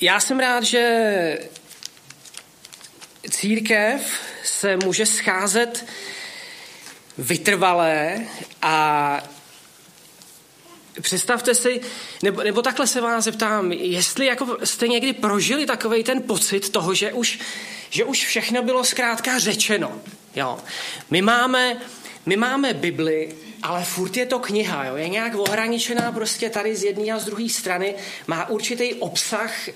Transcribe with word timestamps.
já 0.00 0.20
jsem 0.20 0.40
rád, 0.40 0.64
že 0.64 1.38
církev 3.30 4.20
se 4.44 4.76
může 4.76 5.06
scházet 5.06 5.86
vytrvalé 7.18 8.20
a 8.62 9.20
představte 11.00 11.54
si, 11.54 11.80
nebo, 12.22 12.42
nebo 12.42 12.62
takhle 12.62 12.86
se 12.86 13.00
vás 13.00 13.24
zeptám, 13.24 13.72
jestli 13.72 14.26
jako 14.26 14.58
jste 14.64 14.88
někdy 14.88 15.12
prožili 15.12 15.66
takový 15.66 16.04
ten 16.04 16.22
pocit 16.22 16.68
toho, 16.68 16.94
že 16.94 17.12
už, 17.12 17.38
že 17.90 18.04
už 18.04 18.26
všechno 18.26 18.62
bylo 18.62 18.84
zkrátka 18.84 19.38
řečeno. 19.38 20.00
Jo. 20.36 20.58
My 21.10 21.22
máme 21.22 21.76
my 22.28 22.36
máme 22.36 22.74
Bibli, 22.74 23.34
ale 23.62 23.84
furt 23.84 24.16
je 24.16 24.26
to 24.26 24.38
kniha, 24.38 24.84
jo? 24.84 24.96
je 24.96 25.08
nějak 25.08 25.34
ohraničená 25.34 26.12
prostě 26.12 26.50
tady 26.50 26.76
z 26.76 26.84
jedné 26.84 27.12
a 27.12 27.18
z 27.18 27.24
druhé 27.24 27.48
strany, 27.48 27.94
má 28.26 28.48
určitý 28.48 28.94
obsah, 28.94 29.68
e, 29.68 29.72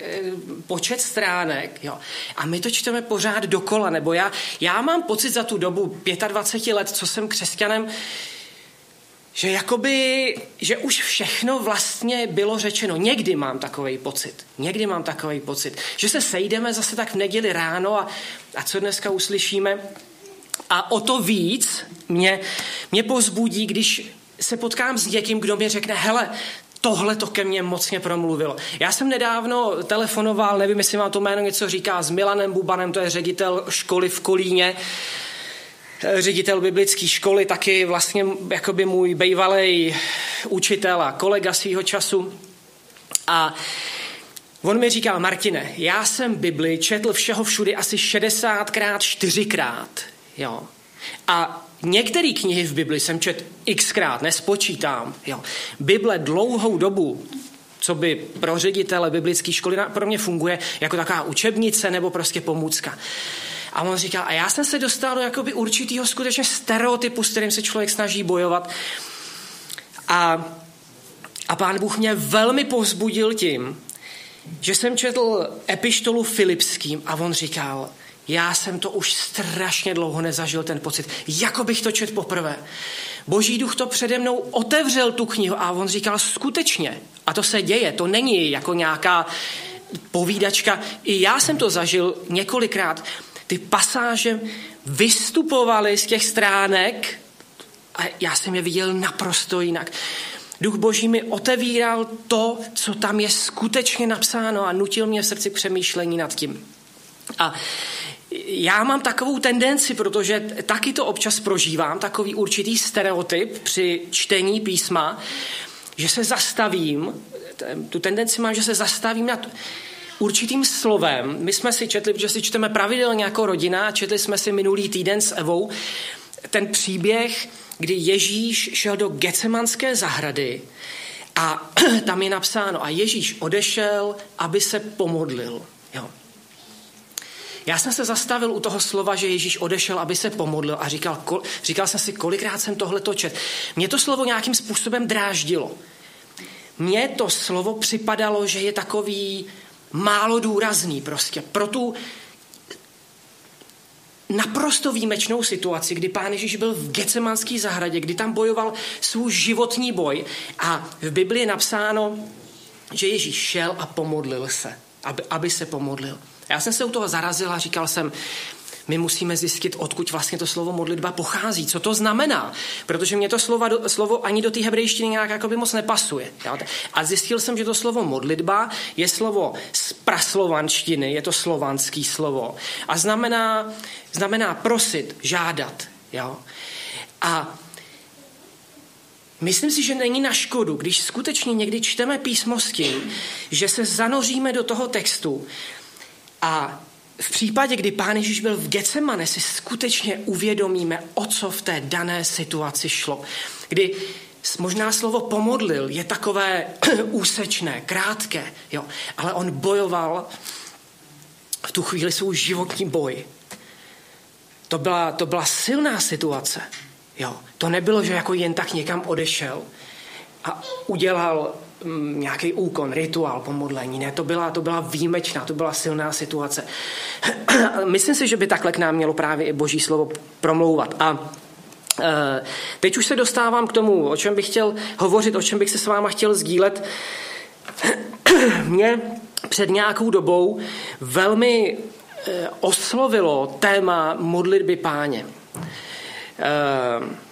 počet 0.67 1.01
stránek 1.01 1.79
jo? 1.83 1.99
a 2.35 2.45
my 2.45 2.59
to 2.59 2.71
čteme 2.71 3.01
pořád 3.01 3.43
dokola, 3.43 3.89
nebo 3.89 4.13
já, 4.13 4.31
já 4.61 4.81
mám 4.81 5.03
pocit 5.03 5.29
za 5.29 5.43
tu 5.43 5.57
dobu 5.57 5.97
25 6.27 6.73
let, 6.73 6.89
co 6.89 7.07
jsem 7.07 7.27
křesťanem, 7.27 7.87
že 9.33 9.51
jakoby, 9.51 10.35
že 10.57 10.77
už 10.77 11.01
všechno 11.01 11.59
vlastně 11.59 12.27
bylo 12.27 12.59
řečeno. 12.59 12.97
Někdy 12.97 13.35
mám 13.35 13.59
takový 13.59 13.97
pocit. 13.97 14.45
Někdy 14.57 14.85
mám 14.85 15.03
takový 15.03 15.39
pocit. 15.39 15.77
Že 15.97 16.09
se 16.09 16.21
sejdeme 16.21 16.73
zase 16.73 16.95
tak 16.95 17.11
v 17.11 17.15
neděli 17.15 17.53
ráno 17.53 17.99
a, 17.99 18.07
a 18.55 18.63
co 18.63 18.79
dneska 18.79 19.09
uslyšíme? 19.09 19.79
A 20.69 20.91
o 20.91 20.99
to 20.99 21.19
víc 21.19 21.83
mě, 22.09 22.39
mě 22.91 23.03
pozbudí, 23.03 23.65
když 23.65 24.07
se 24.41 24.57
potkám 24.57 24.97
s 24.97 25.07
někým, 25.07 25.39
kdo 25.39 25.57
mi 25.57 25.69
řekne, 25.69 25.93
hele, 25.93 26.29
tohle 26.81 27.15
to 27.15 27.27
ke 27.27 27.43
mně 27.43 27.63
mocně 27.63 27.99
promluvilo. 27.99 28.55
Já 28.79 28.91
jsem 28.91 29.09
nedávno 29.09 29.83
telefonoval, 29.83 30.57
nevím, 30.57 30.77
jestli 30.77 30.97
vám 30.97 31.11
to 31.11 31.21
jméno 31.21 31.41
něco 31.41 31.69
říká, 31.69 32.03
s 32.03 32.09
Milanem 32.09 32.53
Bubanem, 32.53 32.91
to 32.91 32.99
je 32.99 33.09
ředitel 33.09 33.65
školy 33.69 34.09
v 34.09 34.19
Kolíně, 34.19 34.75
ředitel 36.17 36.61
biblické 36.61 37.07
školy, 37.07 37.45
taky 37.45 37.85
vlastně 37.85 38.25
jakoby 38.49 38.85
můj 38.85 39.15
bývalý 39.15 39.95
učitel 40.49 41.01
a 41.01 41.11
kolega 41.11 41.53
svýho 41.53 41.83
času. 41.83 42.39
A 43.27 43.55
on 44.61 44.79
mi 44.79 44.89
říkal, 44.89 45.19
Martine, 45.19 45.73
já 45.77 46.05
jsem 46.05 46.35
Bibli 46.35 46.77
četl 46.77 47.13
všeho 47.13 47.43
všudy 47.43 47.75
asi 47.75 47.95
60krát, 47.95 48.97
4krát. 48.97 50.12
Jo. 50.37 50.63
A 51.27 51.67
některé 51.83 52.33
knihy 52.33 52.63
v 52.63 52.73
Bibli 52.73 52.99
jsem 52.99 53.19
čet 53.19 53.45
xkrát, 53.75 54.21
nespočítám. 54.21 55.15
Jo. 55.25 55.41
Bible 55.79 56.19
dlouhou 56.19 56.77
dobu, 56.77 57.23
co 57.79 57.95
by 57.95 58.15
pro 58.39 58.59
ředitele 58.59 59.11
biblické 59.11 59.51
školy 59.51 59.77
pro 59.93 60.05
mě 60.05 60.17
funguje 60.17 60.59
jako 60.81 60.97
taková 60.97 61.21
učebnice 61.21 61.91
nebo 61.91 62.09
prostě 62.09 62.41
pomůcka. 62.41 62.97
A 63.73 63.81
on 63.81 63.97
říkal, 63.97 64.23
a 64.27 64.33
já 64.33 64.49
jsem 64.49 64.65
se 64.65 64.79
dostal 64.79 65.15
do 65.15 65.21
jakoby 65.21 65.53
určitého 65.53 66.07
skutečně 66.07 66.43
stereotypu, 66.43 67.23
s 67.23 67.29
kterým 67.29 67.51
se 67.51 67.61
člověk 67.61 67.89
snaží 67.89 68.23
bojovat. 68.23 68.69
A, 70.07 70.45
a 71.47 71.55
pán 71.55 71.79
Bůh 71.79 71.97
mě 71.97 72.15
velmi 72.15 72.63
povzbudil 72.63 73.33
tím, 73.33 73.81
že 74.61 74.75
jsem 74.75 74.97
četl 74.97 75.47
epištolu 75.69 76.23
Filipským 76.23 77.03
a 77.05 77.15
on 77.15 77.33
říkal, 77.33 77.89
já 78.27 78.53
jsem 78.53 78.79
to 78.79 78.89
už 78.89 79.13
strašně 79.13 79.93
dlouho 79.93 80.21
nezažil, 80.21 80.63
ten 80.63 80.79
pocit, 80.79 81.09
jako 81.27 81.63
bych 81.63 81.81
to 81.81 81.91
čet 81.91 82.13
poprvé. 82.13 82.55
Boží 83.27 83.57
duch 83.57 83.75
to 83.75 83.85
přede 83.85 84.19
mnou 84.19 84.37
otevřel 84.37 85.11
tu 85.11 85.25
knihu 85.25 85.61
a 85.61 85.71
on 85.71 85.87
říkal 85.87 86.19
skutečně. 86.19 87.01
A 87.27 87.33
to 87.33 87.43
se 87.43 87.61
děje, 87.61 87.91
to 87.91 88.07
není 88.07 88.51
jako 88.51 88.73
nějaká 88.73 89.25
povídačka. 90.11 90.79
I 91.03 91.21
já 91.21 91.39
jsem 91.39 91.57
to 91.57 91.69
zažil 91.69 92.15
několikrát. 92.29 93.05
Ty 93.47 93.57
pasáže 93.57 94.39
vystupovaly 94.85 95.97
z 95.97 96.05
těch 96.05 96.25
stránek 96.25 97.19
a 97.95 98.03
já 98.19 98.35
jsem 98.35 98.55
je 98.55 98.61
viděl 98.61 98.93
naprosto 98.93 99.61
jinak. 99.61 99.91
Duch 100.61 100.75
Boží 100.75 101.07
mi 101.07 101.23
otevíral 101.23 102.07
to, 102.27 102.59
co 102.73 102.93
tam 102.93 103.19
je 103.19 103.29
skutečně 103.29 104.07
napsáno 104.07 104.65
a 104.65 104.71
nutil 104.71 105.07
mě 105.07 105.21
v 105.21 105.25
srdci 105.25 105.49
přemýšlení 105.49 106.17
nad 106.17 106.35
tím. 106.35 106.65
A 107.39 107.53
já 108.45 108.83
mám 108.83 109.01
takovou 109.01 109.39
tendenci, 109.39 109.93
protože 109.93 110.39
taky 110.65 110.93
to 110.93 111.05
občas 111.05 111.39
prožívám, 111.39 111.99
takový 111.99 112.35
určitý 112.35 112.77
stereotyp 112.77 113.57
při 113.63 114.01
čtení 114.09 114.61
písma, 114.61 115.19
že 115.97 116.09
se 116.09 116.23
zastavím, 116.23 117.13
tu 117.89 117.99
tendenci 117.99 118.41
mám, 118.41 118.53
že 118.53 118.63
se 118.63 118.75
zastavím 118.75 119.25
nad 119.25 119.49
určitým 120.19 120.65
slovem. 120.65 121.35
My 121.39 121.53
jsme 121.53 121.73
si 121.73 121.87
četli, 121.87 122.13
že 122.17 122.29
si 122.29 122.41
čteme 122.41 122.69
pravidelně 122.69 123.23
jako 123.23 123.45
rodina, 123.45 123.91
četli 123.91 124.19
jsme 124.19 124.37
si 124.37 124.51
minulý 124.51 124.89
týden 124.89 125.21
s 125.21 125.35
Evou 125.35 125.69
ten 126.49 126.67
příběh, 126.67 127.49
kdy 127.77 127.93
Ježíš 127.93 128.69
šel 128.73 128.97
do 128.97 129.09
Gecemanské 129.09 129.95
zahrady 129.95 130.61
a 131.35 131.71
tam 132.05 132.21
je 132.21 132.29
napsáno, 132.29 132.83
a 132.83 132.89
Ježíš 132.89 133.35
odešel, 133.39 134.15
aby 134.39 134.61
se 134.61 134.79
pomodlil. 134.79 135.61
Jo. 135.93 136.09
Já 137.65 137.77
jsem 137.77 137.93
se 137.93 138.05
zastavil 138.05 138.51
u 138.51 138.59
toho 138.59 138.79
slova, 138.79 139.15
že 139.15 139.27
Ježíš 139.27 139.57
odešel, 139.57 139.99
aby 139.99 140.15
se 140.15 140.29
pomodlil 140.29 140.77
a 140.79 140.87
říkal, 140.87 141.21
kol, 141.25 141.41
říkal 141.63 141.87
jsem 141.87 141.99
si, 141.99 142.13
kolikrát 142.13 142.57
jsem 142.57 142.75
tohle 142.75 143.01
točet. 143.01 143.35
Mně 143.75 143.87
to 143.87 143.99
slovo 143.99 144.25
nějakým 144.25 144.55
způsobem 144.55 145.07
dráždilo. 145.07 145.71
Mně 146.77 147.09
to 147.17 147.29
slovo 147.29 147.73
připadalo, 147.73 148.47
že 148.47 148.59
je 148.59 148.73
takový 148.73 149.45
málo 149.91 150.39
důrazný 150.39 151.01
prostě. 151.01 151.41
Pro 151.41 151.67
tu 151.67 151.93
naprosto 154.29 154.91
výjimečnou 154.91 155.43
situaci, 155.43 155.95
kdy 155.95 156.09
pán 156.09 156.31
Ježíš 156.31 156.55
byl 156.55 156.73
v 156.73 156.91
Gecemanské 156.91 157.59
zahradě, 157.59 157.99
kdy 157.99 158.15
tam 158.15 158.33
bojoval 158.33 158.73
svůj 159.01 159.31
životní 159.31 159.91
boj 159.91 160.25
a 160.59 160.89
v 161.01 161.11
Biblii 161.11 161.41
je 161.41 161.47
napsáno, 161.47 162.19
že 162.93 163.07
Ježíš 163.07 163.35
šel 163.35 163.75
a 163.79 163.85
pomodlil 163.85 164.47
se, 164.47 164.79
aby, 165.03 165.23
aby 165.29 165.49
se 165.49 165.65
pomodlil. 165.65 166.19
Já 166.49 166.59
jsem 166.59 166.73
se 166.73 166.85
u 166.85 166.89
toho 166.89 167.07
zarazil 167.07 167.51
a 167.51 167.57
říkal 167.57 167.87
jsem, 167.87 168.11
my 168.87 168.97
musíme 168.97 169.37
zjistit, 169.37 169.75
odkud 169.79 170.11
vlastně 170.11 170.37
to 170.37 170.47
slovo 170.47 170.71
modlitba 170.71 171.11
pochází, 171.11 171.65
co 171.65 171.79
to 171.79 171.93
znamená, 171.93 172.53
protože 172.85 173.17
mě 173.17 173.29
to 173.29 173.39
slovo, 173.39 173.89
slovo 173.89 174.25
ani 174.25 174.41
do 174.41 174.51
té 174.51 174.59
hebrejštiny 174.59 175.09
nějak 175.09 175.29
jako 175.29 175.47
by 175.47 175.57
moc 175.57 175.73
nepasuje. 175.73 176.31
A 176.93 177.03
zjistil 177.03 177.39
jsem, 177.39 177.57
že 177.57 177.65
to 177.65 177.73
slovo 177.73 178.03
modlitba 178.03 178.69
je 178.97 179.07
slovo 179.07 179.53
z 179.73 179.93
praslovanštiny, 179.93 181.13
je 181.13 181.21
to 181.21 181.31
slovanský 181.31 182.03
slovo 182.03 182.55
a 182.87 182.97
znamená, 182.97 183.73
znamená 184.11 184.53
prosit, 184.53 185.15
žádat. 185.21 185.83
Jo? 186.13 186.37
A 187.21 187.55
Myslím 189.41 189.71
si, 189.71 189.83
že 189.83 189.95
není 189.95 190.21
na 190.21 190.33
škodu, 190.33 190.75
když 190.75 191.01
skutečně 191.01 191.53
někdy 191.53 191.81
čteme 191.81 192.17
písmo 192.17 192.59
s 192.59 192.71
tím, 192.71 193.11
že 193.51 193.67
se 193.67 193.85
zanoříme 193.85 194.53
do 194.53 194.63
toho 194.63 194.87
textu 194.87 195.47
a 196.43 196.83
v 197.21 197.31
případě, 197.31 197.75
kdy 197.75 197.91
Pán 197.91 198.17
Ježíš 198.17 198.39
byl 198.39 198.57
v 198.57 198.69
Getsemane, 198.69 199.27
si 199.27 199.41
skutečně 199.41 200.17
uvědomíme, 200.25 201.03
o 201.13 201.25
co 201.25 201.51
v 201.51 201.61
té 201.61 201.81
dané 201.85 202.25
situaci 202.25 202.89
šlo. 202.89 203.21
Kdy 203.69 203.95
možná 204.59 204.91
slovo 204.91 205.19
pomodlil 205.19 205.89
je 205.89 206.03
takové 206.03 206.67
úsečné, 207.03 207.81
krátké, 207.81 208.53
jo, 208.71 208.85
ale 209.17 209.33
on 209.33 209.51
bojoval 209.51 210.27
v 211.67 211.71
tu 211.71 211.83
chvíli 211.83 212.11
svůj 212.11 212.35
životní 212.35 212.89
boj. 212.89 213.25
To 214.67 214.77
byla, 214.77 215.11
to 215.11 215.25
byla 215.25 215.45
silná 215.45 215.99
situace. 215.99 216.61
Jo. 217.17 217.39
To 217.57 217.69
nebylo, 217.69 218.03
že 218.03 218.13
jako 218.13 218.33
jen 218.33 218.53
tak 218.53 218.73
někam 218.73 219.03
odešel 219.05 219.61
a 220.43 220.61
udělal 220.87 221.55
nějaký 222.13 222.53
úkon, 222.53 222.91
rituál 222.91 223.39
pomodlení. 223.39 223.99
Ne, 223.99 224.11
to 224.11 224.23
byla, 224.23 224.51
to 224.51 224.61
byla 224.61 224.79
výjimečná, 224.79 225.45
to 225.45 225.53
byla 225.53 225.73
silná 225.73 226.11
situace. 226.11 226.67
Myslím 227.85 228.15
si, 228.15 228.27
že 228.27 228.37
by 228.37 228.47
takhle 228.47 228.71
k 228.71 228.77
nám 228.77 228.95
mělo 228.95 229.13
právě 229.13 229.47
i 229.47 229.53
boží 229.53 229.79
slovo 229.79 230.09
promlouvat. 230.41 230.95
A 230.99 231.31
e, 232.01 232.43
teď 232.79 232.97
už 232.97 233.05
se 233.05 233.15
dostávám 233.15 233.67
k 233.67 233.73
tomu, 233.73 234.09
o 234.09 234.17
čem 234.17 234.35
bych 234.35 234.47
chtěl 234.47 234.75
hovořit, 234.97 235.35
o 235.35 235.41
čem 235.41 235.59
bych 235.59 235.69
se 235.69 235.77
s 235.77 235.87
váma 235.87 236.09
chtěl 236.09 236.33
sdílet. 236.33 236.83
Mě 238.63 239.01
před 239.49 239.69
nějakou 239.69 240.09
dobou 240.09 240.59
velmi 241.01 241.77
e, 242.27 242.49
oslovilo 242.59 243.57
téma 243.59 244.15
modlitby 244.19 244.75
páně. 244.75 245.25
E, 246.39 247.22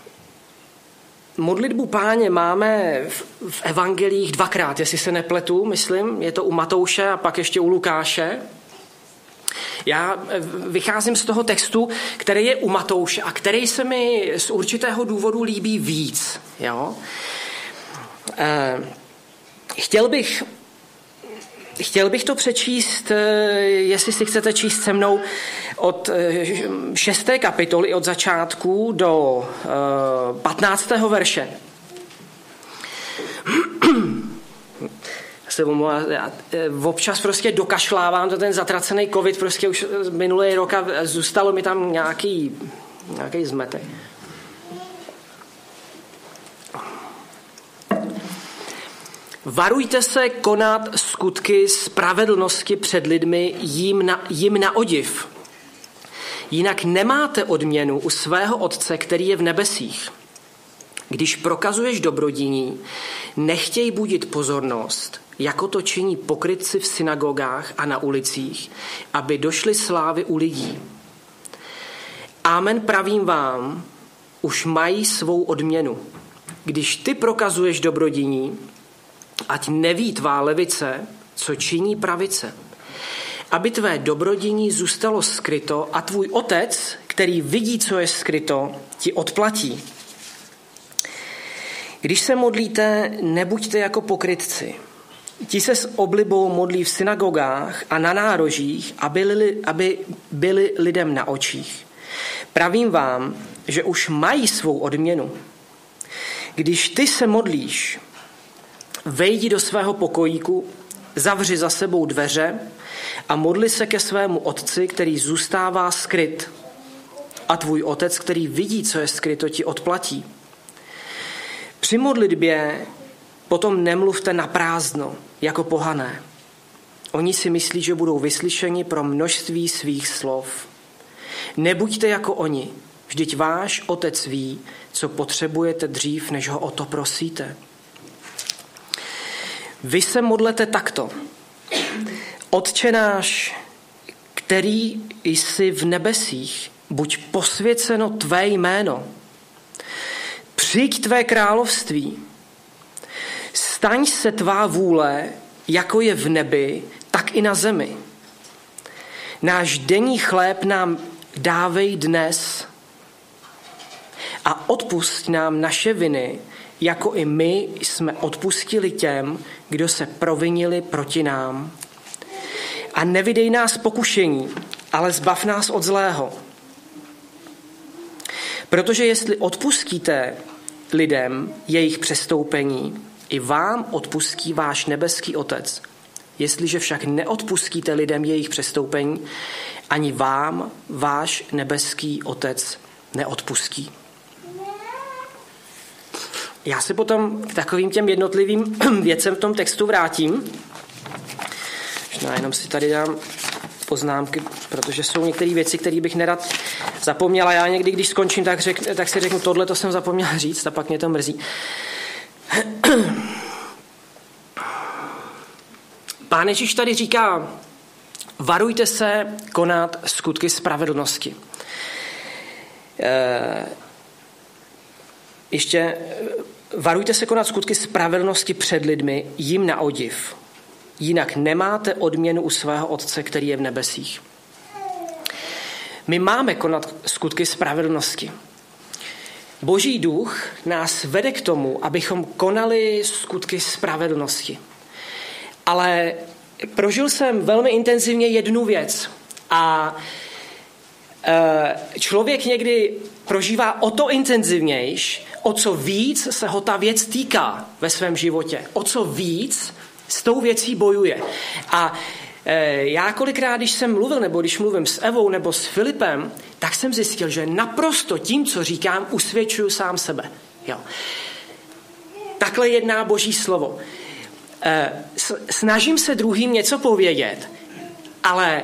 Modlitbu 1.42 1.86
páně 1.86 2.30
máme 2.30 3.02
v 3.50 3.62
evangelích 3.64 4.32
dvakrát, 4.32 4.80
jestli 4.80 4.98
se 4.98 5.12
nepletu, 5.12 5.66
myslím. 5.66 6.22
Je 6.22 6.32
to 6.32 6.44
u 6.44 6.52
Matouše 6.52 7.10
a 7.10 7.18
pak 7.18 7.38
ještě 7.38 7.60
u 7.60 7.68
Lukáše. 7.68 8.40
Já 9.86 10.24
eh, 10.30 10.40
vycházím 10.68 11.16
z 11.16 11.26
toho 11.26 11.44
textu, 11.44 11.90
který 12.18 12.46
je 12.46 12.56
u 12.56 12.70
Matouše 12.70 13.22
a 13.22 13.32
který 13.32 13.68
se 13.68 13.84
mi 13.84 14.34
z 14.38 14.50
určitého 14.50 15.04
důvodu 15.04 15.44
líbí 15.44 15.80
víc. 15.80 16.40
Jo? 16.60 16.96
Eh, 18.38 18.94
chtěl 19.78 20.10
bych 20.10 20.44
chtěl 21.82 22.10
bych 22.10 22.24
to 22.24 22.36
přečíst, 22.36 23.12
jestli 23.66 24.12
si 24.12 24.26
chcete 24.26 24.54
číst 24.54 24.84
se 24.84 24.94
mnou, 24.94 25.20
od 25.78 26.10
šesté 26.94 27.40
kapitoly, 27.40 27.94
od 27.94 28.04
začátku 28.04 28.92
do 28.92 29.46
patnáctého 30.42 31.10
verše. 31.10 31.48
se 35.50 35.64
já 36.08 36.32
občas 36.84 37.22
prostě 37.22 37.52
dokašlávám 37.52 38.30
to 38.30 38.38
ten 38.38 38.54
zatracený 38.54 39.10
covid, 39.14 39.40
prostě 39.40 39.68
už 39.68 39.86
minulý 40.10 40.56
rok 40.56 40.74
a 40.74 40.86
zůstalo 41.04 41.52
mi 41.52 41.62
tam 41.62 41.92
nějaký, 41.92 42.58
nějaký 43.16 43.46
zmetek. 43.46 43.82
Varujte 49.46 50.02
se 50.02 50.30
konat 50.30 50.82
skutky 50.96 51.68
spravedlnosti 51.68 52.76
před 52.76 53.08
lidmi 53.08 53.56
jim 53.60 54.06
na, 54.06 54.24
jim 54.30 54.60
na 54.60 54.76
odiv. 54.76 55.28
Jinak 56.52 56.84
nemáte 56.84 57.44
odměnu 57.44 58.00
u 58.00 58.10
svého 58.10 58.58
Otce, 58.58 58.98
který 58.98 59.28
je 59.28 59.36
v 59.36 59.42
nebesích. 59.42 60.10
Když 61.10 61.36
prokazuješ 61.36 62.00
dobrodiní, 62.00 62.80
nechtěj 63.38 63.92
budit 63.92 64.32
pozornost, 64.32 65.22
jako 65.40 65.68
to 65.68 65.82
činí 65.82 66.16
pokrytci 66.16 66.80
v 66.80 66.86
synagogách 66.86 67.74
a 67.78 67.86
na 67.86 68.04
ulicích, 68.04 68.72
aby 69.14 69.38
došly 69.38 69.76
slávy 69.76 70.26
u 70.26 70.38
lidí. 70.38 70.80
Amen 72.44 72.82
pravím 72.82 73.26
vám, 73.26 73.84
už 74.42 74.66
mají 74.66 75.06
svou 75.06 75.44
odměnu. 75.44 76.00
Když 76.66 76.96
ty 76.96 77.14
prokazuješ 77.14 77.80
dobrodiní, 77.80 78.58
ať 79.52 79.68
neví 79.68 80.14
tvá 80.14 80.42
levice, 80.42 81.08
co 81.36 81.56
činí 81.56 81.96
pravice. 81.96 82.54
Aby 83.52 83.72
tvé 83.72 83.98
dobrodiní 83.98 84.72
zůstalo 84.72 85.22
skryto 85.22 85.90
a 85.94 86.02
tvůj 86.02 86.28
otec, 86.32 86.96
který 87.08 87.42
vidí, 87.42 87.80
co 87.80 88.00
je 88.00 88.08
skryto, 88.08 88.72
ti 88.98 89.14
odplatí. 89.14 89.84
Když 92.02 92.22
se 92.22 92.36
modlíte, 92.36 93.12
nebuďte 93.22 93.80
jako 93.80 94.02
pokrytci. 94.02 94.76
Ti 95.48 95.62
se 95.62 95.76
s 95.76 95.90
oblibou 95.96 96.50
modlí 96.50 96.84
v 96.84 96.90
synagogách 96.90 97.84
a 97.90 97.98
na 97.98 98.14
nárožích, 98.14 98.94
aby, 98.98 99.24
li, 99.24 99.58
aby 99.64 99.98
byli 100.32 100.74
lidem 100.78 101.14
na 101.14 101.28
očích. 101.28 101.86
Pravím 102.54 102.92
vám, 102.92 103.36
že 103.68 103.84
už 103.84 104.10
mají 104.10 104.48
svou 104.48 104.78
odměnu. 104.78 105.32
Když 106.56 106.90
ty 106.90 107.08
se 107.08 107.28
modlíš, 107.28 108.00
vejdi 109.06 109.50
do 109.50 109.60
svého 109.60 109.94
pokojíku, 109.94 110.66
zavři 111.16 111.58
za 111.58 111.70
sebou 111.70 112.06
dveře 112.06 112.60
a 113.30 113.36
modli 113.36 113.70
se 113.70 113.86
ke 113.86 114.00
svému 114.00 114.40
otci, 114.40 114.88
který 114.88 115.20
zůstává 115.20 115.92
skryt. 115.92 116.50
A 117.50 117.58
tvůj 117.58 117.84
otec, 117.84 118.20
který 118.20 118.48
vidí, 118.48 118.84
co 118.84 119.00
je 119.00 119.08
skryto, 119.08 119.50
ti 119.50 119.66
odplatí. 119.66 120.26
Při 121.80 121.98
modlitbě 121.98 122.86
potom 123.48 123.84
nemluvte 123.84 124.34
na 124.34 124.48
prázdno, 124.48 125.16
jako 125.42 125.64
pohané. 125.64 126.24
Oni 127.12 127.34
si 127.34 127.50
myslí, 127.50 127.82
že 127.82 127.96
budou 127.96 128.20
vyslyšeni 128.20 128.84
pro 128.84 129.04
množství 129.04 129.70
svých 129.70 130.08
slov. 130.08 130.48
Nebuďte 131.58 132.08
jako 132.08 132.34
oni, 132.34 132.70
vždyť 133.08 133.36
váš 133.36 133.84
otec 133.88 134.28
ví, 134.28 134.60
co 134.92 135.10
potřebujete 135.10 135.88
dřív, 135.88 136.32
než 136.32 136.50
ho 136.50 136.60
o 136.60 136.72
to 136.72 136.86
prosíte. 136.86 137.56
Vy 139.84 140.02
se 140.02 140.22
modlete 140.22 140.66
takto. 140.66 141.10
Otče 142.50 142.92
náš, 142.92 143.56
který 144.34 145.04
jsi 145.24 145.72
v 145.72 145.86
nebesích, 145.86 146.72
buď 146.90 147.18
posvěceno 147.32 148.10
tvé 148.10 148.48
jméno. 148.48 149.08
Přijď 150.56 151.04
tvé 151.04 151.24
království. 151.24 152.18
Staň 153.54 154.06
se 154.06 154.32
tvá 154.32 154.68
vůle, 154.68 155.30
jako 155.68 156.02
je 156.02 156.16
v 156.16 156.30
nebi, 156.30 156.84
tak 157.12 157.36
i 157.36 157.42
na 157.42 157.56
zemi. 157.56 157.98
Náš 159.42 159.78
denní 159.78 160.18
chléb 160.18 160.64
nám 160.64 160.98
dávej 161.38 161.98
dnes 161.98 162.68
a 164.46 164.70
odpust 164.70 165.30
nám 165.30 165.62
naše 165.62 165.94
viny, 165.94 166.40
jako 166.82 167.14
i 167.14 167.26
my 167.26 167.68
jsme 167.82 168.14
odpustili 168.14 168.92
těm, 168.92 169.40
kdo 169.70 169.88
se 169.88 170.06
provinili 170.06 170.82
proti 170.82 171.24
nám. 171.24 171.72
A 172.94 173.04
nevydej 173.04 173.50
nás 173.50 173.78
pokušení, 173.78 174.50
ale 174.94 175.12
zbav 175.12 175.46
nás 175.46 175.70
od 175.70 175.84
zlého. 175.84 176.34
Protože 178.70 179.06
jestli 179.06 179.38
odpustíte 179.38 180.36
lidem 180.94 181.54
jejich 181.68 182.00
přestoupení, 182.00 183.06
i 183.30 183.40
vám 183.40 183.86
odpustí 183.92 184.54
váš 184.54 184.86
nebeský 184.86 185.36
Otec. 185.36 185.82
Jestliže 186.40 186.80
však 186.80 187.04
neodpustíte 187.04 187.94
lidem 187.94 188.26
jejich 188.26 188.50
přestoupení, 188.50 189.22
ani 189.90 190.12
vám 190.12 190.72
váš 190.90 191.44
nebeský 191.52 192.24
Otec 192.24 192.78
neodpustí. 193.16 193.92
Já 196.66 196.82
se 196.82 196.94
potom 196.94 197.42
k 197.42 197.54
takovým 197.54 197.90
těm 197.90 198.10
jednotlivým 198.10 198.78
věcem 199.02 199.36
v 199.36 199.40
tom 199.40 199.54
textu 199.54 199.86
vrátím. 199.86 200.52
Možná 202.14 202.36
jenom 202.36 202.54
si 202.54 202.68
tady 202.68 202.90
dám 202.90 203.16
poznámky, 203.86 204.42
protože 204.70 205.04
jsou 205.04 205.26
některé 205.26 205.54
věci, 205.54 205.78
které 205.78 206.02
bych 206.02 206.16
nerad 206.16 206.54
zapomněla. 207.04 207.54
Já 207.54 207.68
někdy, 207.68 207.92
když 207.92 208.08
skončím, 208.08 208.44
tak, 208.44 208.60
řek, 208.60 208.96
tak 208.96 209.10
si 209.10 209.20
řeknu, 209.20 209.40
tohle 209.40 209.66
to 209.66 209.76
jsem 209.76 209.92
zapomněl 209.92 210.28
říct 210.38 210.68
a 210.68 210.72
pak 210.72 210.90
mě 210.90 211.00
to 211.00 211.10
mrzí. 211.10 211.40
Pán 216.30 216.48
Ježíš 216.48 216.74
tady 216.74 216.94
říká, 216.94 217.52
varujte 218.40 218.86
se 218.86 219.28
konat 219.52 220.00
skutky 220.06 220.50
spravedlnosti. 220.50 221.36
Eh, 223.00 223.66
ještě 225.52 225.80
eh, 225.80 225.98
varujte 226.78 227.14
se 227.14 227.26
konat 227.26 227.48
skutky 227.48 227.76
spravedlnosti 227.76 228.54
před 228.54 228.86
lidmi, 228.86 229.26
jim 229.38 229.66
na 229.68 229.80
odiv. 229.80 230.36
Jinak 231.00 231.36
nemáte 231.36 231.94
odměnu 231.94 232.42
u 232.42 232.50
svého 232.50 232.88
Otce, 232.88 233.24
který 233.24 233.48
je 233.48 233.58
v 233.58 233.62
nebesích. 233.62 234.22
My 236.08 236.20
máme 236.20 236.56
konat 236.56 236.96
skutky 237.06 237.46
spravedlnosti. 237.46 238.32
Boží 239.62 240.00
duch 240.00 240.46
nás 240.66 241.04
vede 241.04 241.32
k 241.32 241.42
tomu, 241.42 241.86
abychom 241.86 242.26
konali 242.26 243.04
skutky 243.04 243.60
spravedlnosti. 243.60 244.60
Ale 245.66 246.14
prožil 246.76 247.10
jsem 247.10 247.42
velmi 247.42 247.70
intenzivně 247.70 248.28
jednu 248.28 248.66
věc. 248.66 249.10
A 249.50 249.96
e, 251.24 252.00
člověk 252.00 252.46
někdy 252.46 252.94
prožívá 253.28 253.82
o 253.82 253.92
to 253.92 254.10
intenzivnější, 254.10 255.28
o 255.42 255.54
co 255.54 255.76
víc 255.76 256.28
se 256.32 256.48
ho 256.48 256.62
ta 256.62 256.78
věc 256.78 257.06
týká 257.06 257.70
ve 257.82 257.90
svém 257.90 258.18
životě. 258.18 258.62
O 258.74 258.84
co 258.84 259.04
víc 259.06 259.74
s 260.08 260.24
tou 260.24 260.42
věcí 260.42 260.76
bojuje. 260.76 261.22
A 261.70 261.94
e, 262.46 262.88
já 262.90 263.14
kolikrát, 263.14 263.58
když 263.58 263.72
jsem 263.72 263.94
mluvil, 263.94 264.20
nebo 264.20 264.42
když 264.42 264.60
mluvím 264.60 264.86
s 264.86 265.04
Evou 265.04 265.30
nebo 265.30 265.54
s 265.54 265.66
Filipem, 265.66 266.32
tak 266.60 266.76
jsem 266.76 266.94
zjistil, 266.94 267.30
že 267.30 267.46
naprosto 267.46 268.18
tím, 268.18 268.46
co 268.46 268.64
říkám, 268.64 269.08
usvědčuju 269.12 269.70
sám 269.70 269.98
sebe. 269.98 270.32
Jo. 270.68 270.78
Takhle 272.38 272.70
jedná 272.70 273.04
Boží 273.04 273.34
slovo. 273.34 273.80
E, 274.62 275.04
snažím 275.50 275.98
se 275.98 276.16
druhým 276.16 276.54
něco 276.54 276.80
povědět, 276.80 277.50
ale 278.24 278.64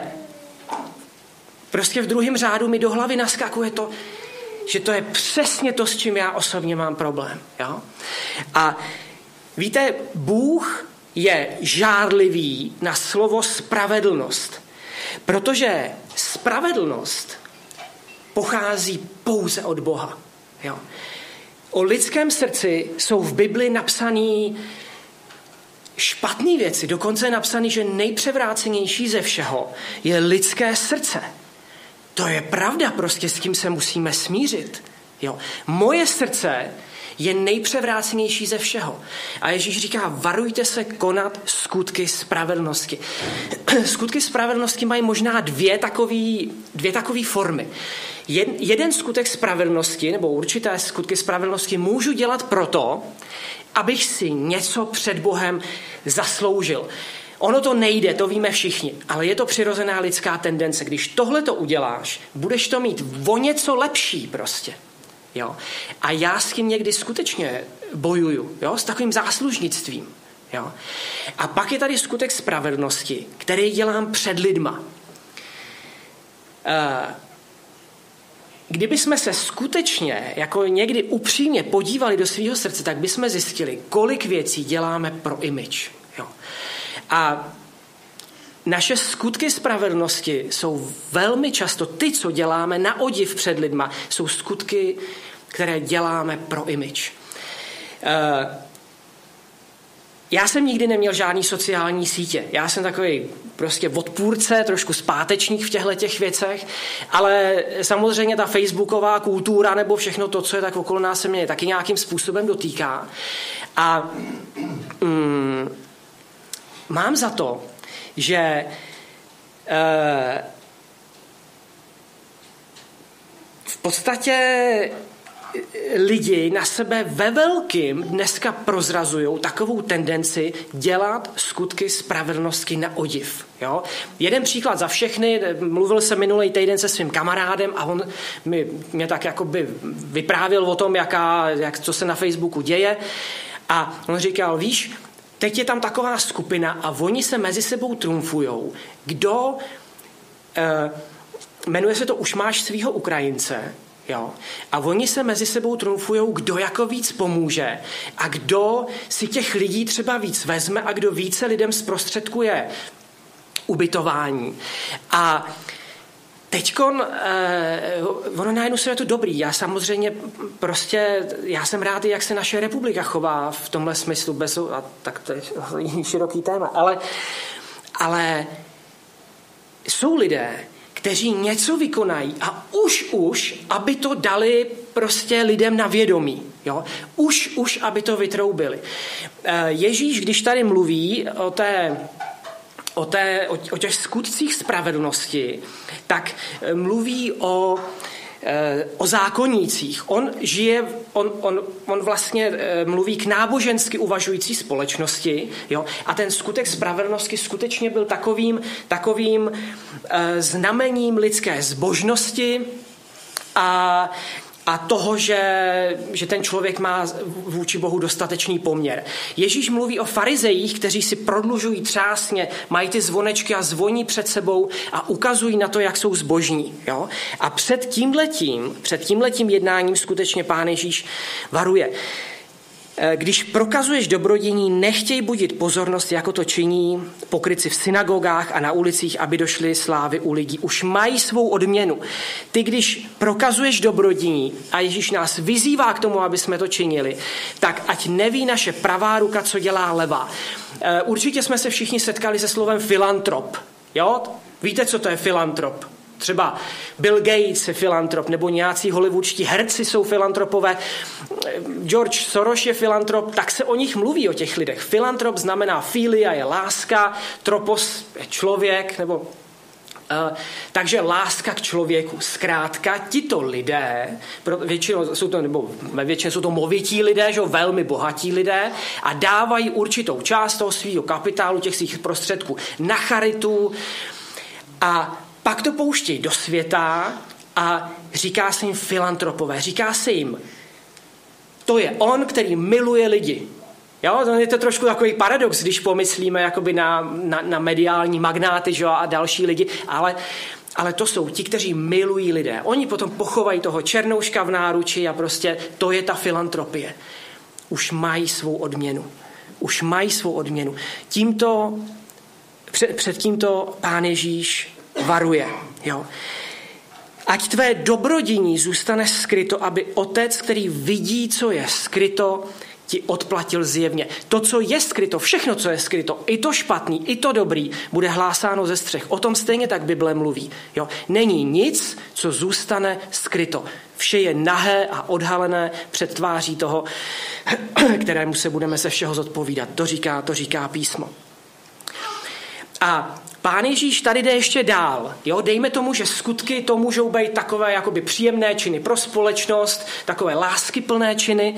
prostě 1.72 2.02
v 2.02 2.08
druhém 2.08 2.38
řádu 2.38 2.68
mi 2.68 2.80
do 2.80 2.90
hlavy 2.90 3.16
naskakuje 3.16 3.72
to, 3.72 3.90
že 4.68 4.80
to 4.80 4.92
je 4.92 5.02
přesně 5.02 5.74
to, 5.74 5.86
s 5.86 5.98
čím 5.98 6.18
já 6.18 6.32
osobně 6.32 6.76
mám 6.76 6.96
problém. 6.96 7.40
Jo? 7.60 7.82
A 8.54 8.78
víte, 9.58 9.94
Bůh 10.16 10.88
je 11.16 11.58
žárlivý 11.62 12.76
na 12.82 12.96
slovo 12.96 13.44
spravedlnost, 13.44 14.62
protože 15.26 15.92
spravedlnost 16.16 17.38
pochází 18.34 19.10
pouze 19.24 19.64
od 19.64 19.80
Boha. 19.80 20.18
Jo? 20.64 20.80
O 21.72 21.84
lidském 21.84 22.32
srdci 22.32 22.90
jsou 22.98 23.22
v 23.22 23.34
Bibli 23.34 23.70
napsané 23.70 24.50
špatné 25.98 26.58
věci. 26.58 26.88
Dokonce 26.88 27.28
je 27.28 27.32
napsané, 27.32 27.70
že 27.70 27.84
nejpřevrácenější 27.84 29.08
ze 29.08 29.22
všeho 29.22 29.72
je 30.04 30.20
lidské 30.20 30.76
srdce. 30.76 31.24
To 32.18 32.28
je 32.28 32.42
pravda 32.42 32.92
prostě, 32.92 33.30
s 33.30 33.40
tím 33.40 33.56
se 33.56 33.70
musíme 33.70 34.14
smířit. 34.14 34.84
Jo. 35.22 35.38
Moje 35.68 36.08
srdce 36.08 36.72
je 37.20 37.34
nejpřevrácenější 37.34 38.46
ze 38.46 38.58
všeho. 38.58 39.02
A 39.42 39.52
Ježíš 39.52 39.82
říká, 39.82 40.02
varujte 40.08 40.66
se 40.66 40.84
konat 40.84 41.40
skutky 41.46 42.08
spravedlnosti. 42.08 43.00
skutky 43.86 44.22
spravedlnosti 44.22 44.86
mají 44.86 45.02
možná 45.02 45.42
dvě 45.42 45.78
takové 45.78 46.38
dvě 46.76 46.92
takový 46.92 47.24
formy. 47.24 47.68
Jed, 48.28 48.48
jeden 48.60 48.94
skutek 48.94 49.28
spravedlnosti, 49.28 50.12
nebo 50.12 50.32
určité 50.32 50.80
skutky 50.80 51.16
spravedlnosti 51.16 51.78
můžu 51.78 52.12
dělat 52.12 52.44
proto, 52.44 53.04
abych 53.76 54.04
si 54.04 54.32
něco 54.32 54.86
před 54.86 55.20
Bohem 55.20 55.62
zasloužil. 56.06 56.88
Ono 57.38 57.62
to 57.62 57.74
nejde, 57.74 58.14
to 58.14 58.28
víme 58.28 58.52
všichni, 58.52 58.96
ale 59.10 59.26
je 59.26 59.36
to 59.36 59.46
přirozená 59.46 60.00
lidská 60.00 60.38
tendence. 60.38 60.86
Když 60.86 61.08
tohle 61.08 61.42
to 61.42 61.54
uděláš, 61.54 62.20
budeš 62.36 62.68
to 62.68 62.80
mít 62.80 63.04
o 63.28 63.38
něco 63.38 63.76
lepší 63.76 64.28
prostě. 64.28 64.74
Jo? 65.36 65.56
A 66.02 66.12
já 66.12 66.40
s 66.40 66.54
tím 66.54 66.68
někdy 66.68 66.94
skutečně 66.94 67.64
bojuju, 67.94 68.58
jo? 68.62 68.78
s 68.78 68.84
takovým 68.84 69.14
záslužnictvím. 69.14 70.16
Jo? 70.54 70.74
A 71.38 71.48
pak 71.48 71.72
je 71.72 71.80
tady 71.80 71.98
skutek 71.98 72.32
spravedlnosti, 72.32 73.26
který 73.38 73.72
dělám 73.72 74.12
před 74.12 74.40
lidma. 74.40 74.72
Uh, 74.72 74.86
Kdyby 78.70 78.98
jsme 78.98 79.18
se 79.18 79.34
skutečně, 79.34 80.34
jako 80.36 80.66
někdy 80.66 81.04
upřímně 81.04 81.64
podívali 81.64 82.18
do 82.18 82.28
svého 82.28 82.56
srdce, 82.56 82.84
tak 82.84 82.98
bychom 82.98 83.30
zjistili, 83.30 83.80
kolik 83.90 84.26
věcí 84.26 84.64
děláme 84.64 85.12
pro 85.12 85.40
image. 85.42 85.97
A 87.10 87.54
naše 88.66 88.98
skutky 88.98 89.52
spravedlnosti 89.52 90.48
jsou 90.50 90.92
velmi 91.12 91.52
často, 91.52 91.86
ty, 91.86 92.12
co 92.12 92.32
děláme 92.32 92.80
na 92.80 93.02
odiv 93.02 93.36
před 93.36 93.60
lidma, 93.60 93.92
jsou 94.10 94.28
skutky, 94.28 94.98
které 95.48 95.80
děláme 95.80 96.38
pro 96.48 96.66
image. 96.66 97.12
Uh, 98.04 98.56
já 100.32 100.48
jsem 100.48 100.66
nikdy 100.66 100.88
neměl 100.88 101.14
žádný 101.14 101.44
sociální 101.44 102.06
sítě. 102.06 102.44
Já 102.52 102.70
jsem 102.70 102.84
takový 102.84 103.26
prostě 103.56 103.90
odpůrce, 103.90 104.64
trošku 104.64 104.94
zpátečník 104.94 105.66
v 105.66 105.70
těchto 105.70 105.96
těch 105.96 106.20
věcech, 106.20 106.68
ale 107.12 107.64
samozřejmě 107.82 108.36
ta 108.36 108.46
facebooková 108.46 109.20
kultura 109.20 109.76
nebo 109.76 109.96
všechno 109.96 110.28
to, 110.28 110.42
co 110.42 110.56
je 110.56 110.62
tak 110.62 110.76
okolo 110.76 111.00
nás, 111.00 111.22
se 111.22 111.28
mě 111.28 111.48
taky 111.48 111.68
nějakým 111.68 111.98
způsobem 111.98 112.48
dotýká. 112.48 113.08
A 113.76 114.12
mm, 115.02 115.70
mám 116.90 117.16
za 117.16 117.30
to, 117.30 117.64
že 118.18 118.66
uh, 118.66 120.42
v 123.66 123.78
podstatě 123.78 124.92
lidi 125.96 126.50
na 126.50 126.66
sebe 126.66 127.06
ve 127.08 127.32
velkým 127.32 128.04
dneska 128.04 128.52
prozrazují 128.52 129.40
takovou 129.40 129.82
tendenci 129.82 130.54
dělat 130.74 131.32
skutky 131.36 131.90
spravedlnosti 131.90 132.78
na 132.78 132.98
odiv. 132.98 133.46
Jo? 133.62 133.84
Jeden 134.20 134.44
příklad 134.44 134.80
za 134.80 134.88
všechny, 134.88 135.42
mluvil 135.60 136.02
jsem 136.02 136.20
minulý 136.20 136.52
týden 136.52 136.78
se 136.78 136.90
svým 136.90 137.10
kamarádem 137.10 137.74
a 137.76 137.86
on 137.86 138.04
mi, 138.46 138.68
mě 138.94 139.08
tak 139.08 139.26
jakoby 139.26 139.68
vyprávěl 139.94 140.66
o 140.66 140.76
tom, 140.76 140.96
jaká, 140.96 141.50
jak, 141.50 141.80
co 141.80 141.94
se 141.94 142.06
na 142.06 142.16
Facebooku 142.16 142.62
děje 142.62 142.98
a 143.70 144.00
on 144.08 144.20
říkal, 144.20 144.58
víš, 144.58 144.92
teď 145.38 145.58
je 145.58 145.66
tam 145.66 145.82
taková 145.82 146.18
skupina 146.18 146.72
a 146.72 146.92
oni 146.92 147.24
se 147.24 147.38
mezi 147.38 147.62
sebou 147.62 147.96
trumfujou, 147.96 148.74
kdo, 149.06 149.56
eh, 150.56 150.92
jmenuje 151.68 151.96
se 151.96 152.06
to 152.06 152.16
Už 152.16 152.36
máš 152.36 152.62
svého 152.62 152.92
Ukrajince, 152.92 153.74
Jo? 154.10 154.34
A 154.72 154.80
oni 154.80 155.08
se 155.08 155.24
mezi 155.24 155.46
sebou 155.46 155.76
trumfují, 155.76 156.22
kdo 156.34 156.58
jako 156.58 156.86
víc 156.86 157.12
pomůže 157.12 157.80
a 158.18 158.28
kdo 158.28 158.86
si 159.10 159.28
těch 159.28 159.56
lidí 159.56 159.86
třeba 159.86 160.18
víc 160.18 160.46
vezme 160.46 160.82
a 160.82 160.94
kdo 160.94 161.12
více 161.12 161.46
lidem 161.46 161.72
zprostředkuje 161.72 162.68
ubytování. 163.68 164.58
A 165.12 165.48
Teďkon, 166.50 167.02
eh, 167.02 168.04
ono 168.38 168.52
na 168.52 168.64
jednu 168.64 168.78
je 168.90 168.96
to 168.96 169.04
dobrý. 169.04 169.38
Já 169.38 169.52
samozřejmě 169.54 170.14
prostě, 170.60 171.28
já 171.44 171.66
jsem 171.66 171.82
rád, 171.82 172.06
jak 172.06 172.24
se 172.24 172.34
naše 172.34 172.60
republika 172.60 173.04
chová 173.04 173.52
v 173.52 173.70
tomhle 173.70 173.96
smyslu, 173.96 174.34
bez, 174.34 174.58
a 174.58 174.84
tak 175.02 175.20
to 175.20 175.34
je 175.34 175.42
široký 176.04 176.42
téma, 176.42 176.68
ale, 176.68 176.98
ale 177.96 178.48
jsou 179.88 180.16
lidé, 180.16 180.60
kteří 180.94 181.32
něco 181.32 181.78
vykonají 181.78 182.36
a 182.42 182.68
už, 182.86 183.06
už, 183.12 183.56
aby 183.70 183.96
to 183.96 184.16
dali 184.16 184.68
prostě 184.94 185.42
lidem 185.42 185.78
na 185.78 185.88
vědomí. 185.88 186.44
Jo? 186.66 186.84
Už, 187.16 187.50
už, 187.56 187.80
aby 187.82 188.02
to 188.02 188.18
vytroubili. 188.18 188.80
Eh, 189.44 189.72
Ježíš, 189.72 190.22
když 190.22 190.42
tady 190.42 190.64
mluví 190.64 191.28
o 191.38 191.52
té 191.52 191.98
o, 192.98 193.06
té, 193.06 193.48
o 193.72 193.78
těch 193.78 193.96
skutcích 193.96 194.54
spravedlnosti, 194.54 195.60
tak 196.08 196.32
eh, 196.62 196.74
mluví 196.74 197.34
o 197.34 197.80
Eh, 198.42 198.86
o 198.98 199.08
zákonnících. 199.08 200.10
On 200.10 200.32
žije, 200.42 200.88
on, 201.14 201.32
on, 201.42 201.62
on 201.86 202.04
vlastně 202.04 202.46
eh, 202.46 202.86
mluví 202.86 203.18
k 203.18 203.26
nábožensky 203.26 203.98
uvažující 203.98 204.56
společnosti 204.56 205.50
jo? 205.70 205.86
a 206.06 206.14
ten 206.14 206.32
skutek 206.32 206.68
spravedlnosti 206.68 207.38
skutečně 207.38 207.90
byl 207.90 208.06
takovým, 208.06 208.62
takovým 208.88 209.52
znamením 210.40 211.18
lidské 211.18 211.62
zbožnosti 211.62 212.62
a 213.56 214.10
a 214.68 214.78
toho, 214.78 215.18
že, 215.18 215.98
že 216.12 216.26
ten 216.26 216.44
člověk 216.44 216.80
má 216.80 217.06
vůči 217.26 217.78
Bohu 217.78 218.00
dostatečný 218.00 218.60
poměr. 218.60 219.04
Ježíš 219.38 219.70
mluví 219.70 220.00
o 220.00 220.06
farizejích, 220.06 220.80
kteří 220.80 221.02
si 221.02 221.16
prodlužují 221.16 221.82
třásně, 221.82 222.48
mají 222.70 222.90
ty 222.90 223.02
zvonečky 223.02 223.56
a 223.56 223.62
zvoní 223.62 224.06
před 224.06 224.28
sebou 224.28 224.70
a 224.92 225.10
ukazují 225.10 225.58
na 225.58 225.68
to, 225.68 225.80
jak 225.80 225.98
jsou 225.98 226.16
zbožní. 226.16 226.74
Jo? 226.88 227.10
A 227.40 227.50
před 227.50 227.86
tímhletím, 227.86 228.78
před 228.82 229.02
tímhletím 229.02 229.50
jednáním 229.50 229.96
skutečně 229.96 230.44
pán 230.44 230.68
Ježíš 230.68 231.06
varuje. 231.52 231.90
Eh, 233.00 233.18
když 233.18 233.44
prokazuješ 233.44 234.08
dobrodění, 234.08 234.70
nechtěj 234.70 235.22
budit 235.22 235.60
pozornost, 235.60 236.12
jako 236.12 236.32
to 236.32 236.44
činí 236.44 237.04
pokryci 237.30 237.70
v 237.70 237.76
synagogách 237.76 238.52
a 238.52 238.60
na 238.60 238.72
ulicích, 238.72 239.20
aby 239.20 239.38
došly 239.38 239.76
slávy 239.76 240.20
u 240.20 240.34
lidí. 240.34 240.60
Už 240.60 240.84
mají 240.84 241.20
svou 241.20 241.48
odměnu. 241.48 242.00
Ty, 242.52 242.64
když 242.64 243.08
prokazuješ 243.18 243.80
dobrodění 243.80 244.54
a 244.72 244.80
Ježíš 244.80 245.12
nás 245.12 245.38
vyzývá 245.38 245.94
k 245.94 246.00
tomu, 246.00 246.22
aby 246.22 246.38
jsme 246.38 246.58
to 246.58 246.68
činili, 246.68 247.18
tak 247.60 247.84
ať 247.88 248.08
neví 248.08 248.46
naše 248.46 248.72
pravá 248.72 249.20
ruka, 249.20 249.42
co 249.42 249.60
dělá 249.60 249.92
levá. 249.92 250.30
Eh, 250.82 251.02
určitě 251.02 251.44
jsme 251.44 251.58
se 251.58 251.70
všichni 251.70 252.00
setkali 252.00 252.40
se 252.40 252.48
slovem 252.48 252.80
filantrop. 252.80 253.58
Jo? 253.96 254.22
Víte, 254.64 254.86
co 254.86 255.00
to 255.00 255.10
je 255.10 255.18
filantrop? 255.18 255.97
Třeba 256.18 256.56
Bill 257.00 257.18
Gates 257.18 257.68
je 257.68 257.74
filantrop, 257.74 258.30
nebo 258.30 258.50
nějací 258.50 258.92
hollywoodští 258.92 259.44
herci 259.44 259.86
jsou 259.86 260.04
filantropové. 260.04 260.78
George 261.84 262.20
Soros 262.20 262.66
je 262.66 262.74
filantrop, 262.74 263.36
tak 263.36 263.52
se 263.52 263.64
o 263.64 263.76
nich 263.76 263.96
mluví, 263.96 264.30
o 264.30 264.34
těch 264.34 264.58
lidech. 264.58 264.80
Filantrop 264.80 265.38
znamená 265.38 265.82
filia, 265.82 266.34
je 266.34 266.44
láska, 266.44 267.14
tropos 267.44 268.06
je 268.20 268.26
člověk, 268.26 269.00
nebo 269.00 269.22
Uh, 270.12 270.38
takže 270.72 271.02
láska 271.02 271.54
k 271.54 271.62
člověku. 271.62 272.20
Zkrátka, 272.20 272.98
tito 272.98 273.42
lidé, 273.42 274.18
většinou 274.62 275.16
jsou 275.16 275.28
to, 275.28 275.42
nebo 275.42 275.70
většinou 276.04 276.32
jsou 276.32 276.42
to 276.42 276.52
movití 276.52 277.04
lidé, 277.04 277.34
že, 277.34 277.42
velmi 277.42 277.84
bohatí 277.84 278.32
lidé 278.32 278.72
a 279.04 279.14
dávají 279.14 279.70
určitou 279.70 280.22
část 280.22 280.58
toho 280.58 280.72
svého 280.72 281.04
kapitálu, 281.04 281.60
těch 281.60 281.76
svých 281.76 282.00
prostředků 282.00 282.58
na 282.80 282.96
charitu 282.96 283.72
a 284.82 285.27
pak 285.48 285.62
to 285.62 285.72
pouštějí 285.72 286.20
do 286.20 286.32
světa 286.32 287.14
a 287.56 287.92
říká 288.14 288.52
se 288.52 288.66
jim 288.66 288.76
filantropové, 288.76 289.62
říká 289.62 289.94
se 289.94 290.12
jim, 290.12 290.42
to 291.66 291.78
je 291.78 291.92
on, 291.98 292.26
který 292.26 292.56
miluje 292.56 293.08
lidi. 293.08 293.48
Jo, 294.04 294.22
to 294.24 294.34
je 294.34 294.48
to 294.48 294.58
trošku 294.58 294.86
takový 294.86 295.14
paradox, 295.14 295.62
když 295.62 295.80
pomyslíme 295.80 296.42
jakoby 296.42 296.74
na, 296.74 297.12
na, 297.24 297.42
na 297.42 297.60
mediální 297.60 298.20
magnáty 298.20 298.74
že, 298.74 298.86
a 298.86 299.06
další 299.06 299.46
lidi, 299.46 299.68
ale, 299.88 300.16
ale 300.76 300.94
to 300.94 301.06
jsou 301.06 301.30
ti, 301.30 301.44
kteří 301.44 301.74
milují 301.74 302.34
lidé. 302.34 302.62
Oni 302.64 302.88
potom 302.88 303.12
pochovají 303.12 303.60
toho 303.60 303.82
černouška 303.82 304.44
v 304.44 304.52
náruči 304.52 305.08
a 305.08 305.14
prostě 305.14 305.58
to 305.78 305.92
je 305.92 306.02
ta 306.02 306.14
filantropie. 306.14 306.96
Už 307.70 307.92
mají 307.92 308.28
svou 308.28 308.56
odměnu. 308.56 309.06
Už 309.60 309.82
mají 309.82 310.12
svou 310.12 310.32
odměnu. 310.32 310.76
Tímto, 311.10 311.74
před, 312.72 312.96
před 312.96 313.18
tímto 313.18 313.78
pán 313.82 314.06
Ježíš 314.06 314.77
varuje. 315.06 315.48
Jo. 315.86 316.06
Ať 317.28 317.48
tvé 317.48 317.74
dobrodiní 317.74 318.58
zůstane 318.58 319.08
skryto, 319.08 319.64
aby 319.64 319.86
otec, 319.94 320.42
který 320.42 320.70
vidí, 320.70 321.30
co 321.30 321.52
je 321.52 321.66
skryto, 321.68 322.44
ti 322.88 323.02
odplatil 323.02 323.64
zjevně. 323.64 324.08
To, 324.28 324.40
co 324.40 324.62
je 324.62 324.82
skryto, 324.82 325.20
všechno, 325.20 325.56
co 325.56 325.70
je 325.70 325.80
skryto, 325.80 326.24
i 326.26 326.38
to 326.38 326.54
špatný, 326.54 327.10
i 327.10 327.16
to 327.16 327.32
dobrý, 327.32 327.72
bude 327.92 328.08
hlásáno 328.08 328.66
ze 328.66 328.78
střech. 328.78 329.12
O 329.12 329.20
tom 329.20 329.36
stejně 329.36 329.68
tak 329.68 329.84
Bible 329.84 330.14
mluví. 330.14 330.52
Jo? 330.76 330.88
Není 331.10 331.44
nic, 331.44 331.98
co 332.14 332.32
zůstane 332.32 332.98
skryto. 333.12 333.66
Vše 333.98 334.20
je 334.20 334.34
nahé 334.34 334.86
a 334.86 335.10
odhalené 335.10 335.72
před 335.92 336.14
tváří 336.14 336.56
toho, 336.56 336.84
kterému 338.02 338.34
se 338.34 338.50
budeme 338.50 338.78
se 338.78 338.90
všeho 338.90 339.14
zodpovídat. 339.14 339.70
To 339.76 339.86
říká, 339.86 340.22
to 340.22 340.34
říká 340.34 340.68
písmo. 340.68 341.10
A 342.82 343.22
Pán 343.52 343.66
Ježíš 343.66 344.02
tady 344.02 344.24
jde 344.24 344.32
ještě 344.32 344.64
dál. 344.64 345.16
Jo? 345.26 345.42
Dejme 345.42 345.70
tomu, 345.70 345.94
že 345.94 346.06
skutky 346.06 346.62
to 346.62 346.78
můžou 346.78 347.10
být 347.10 347.32
takové 347.34 347.74
jakoby 347.74 348.02
příjemné 348.02 348.56
činy 348.56 348.80
pro 348.80 348.98
společnost, 348.98 349.88
takové 350.06 350.36
láskyplné 350.36 351.16
činy, 351.16 351.56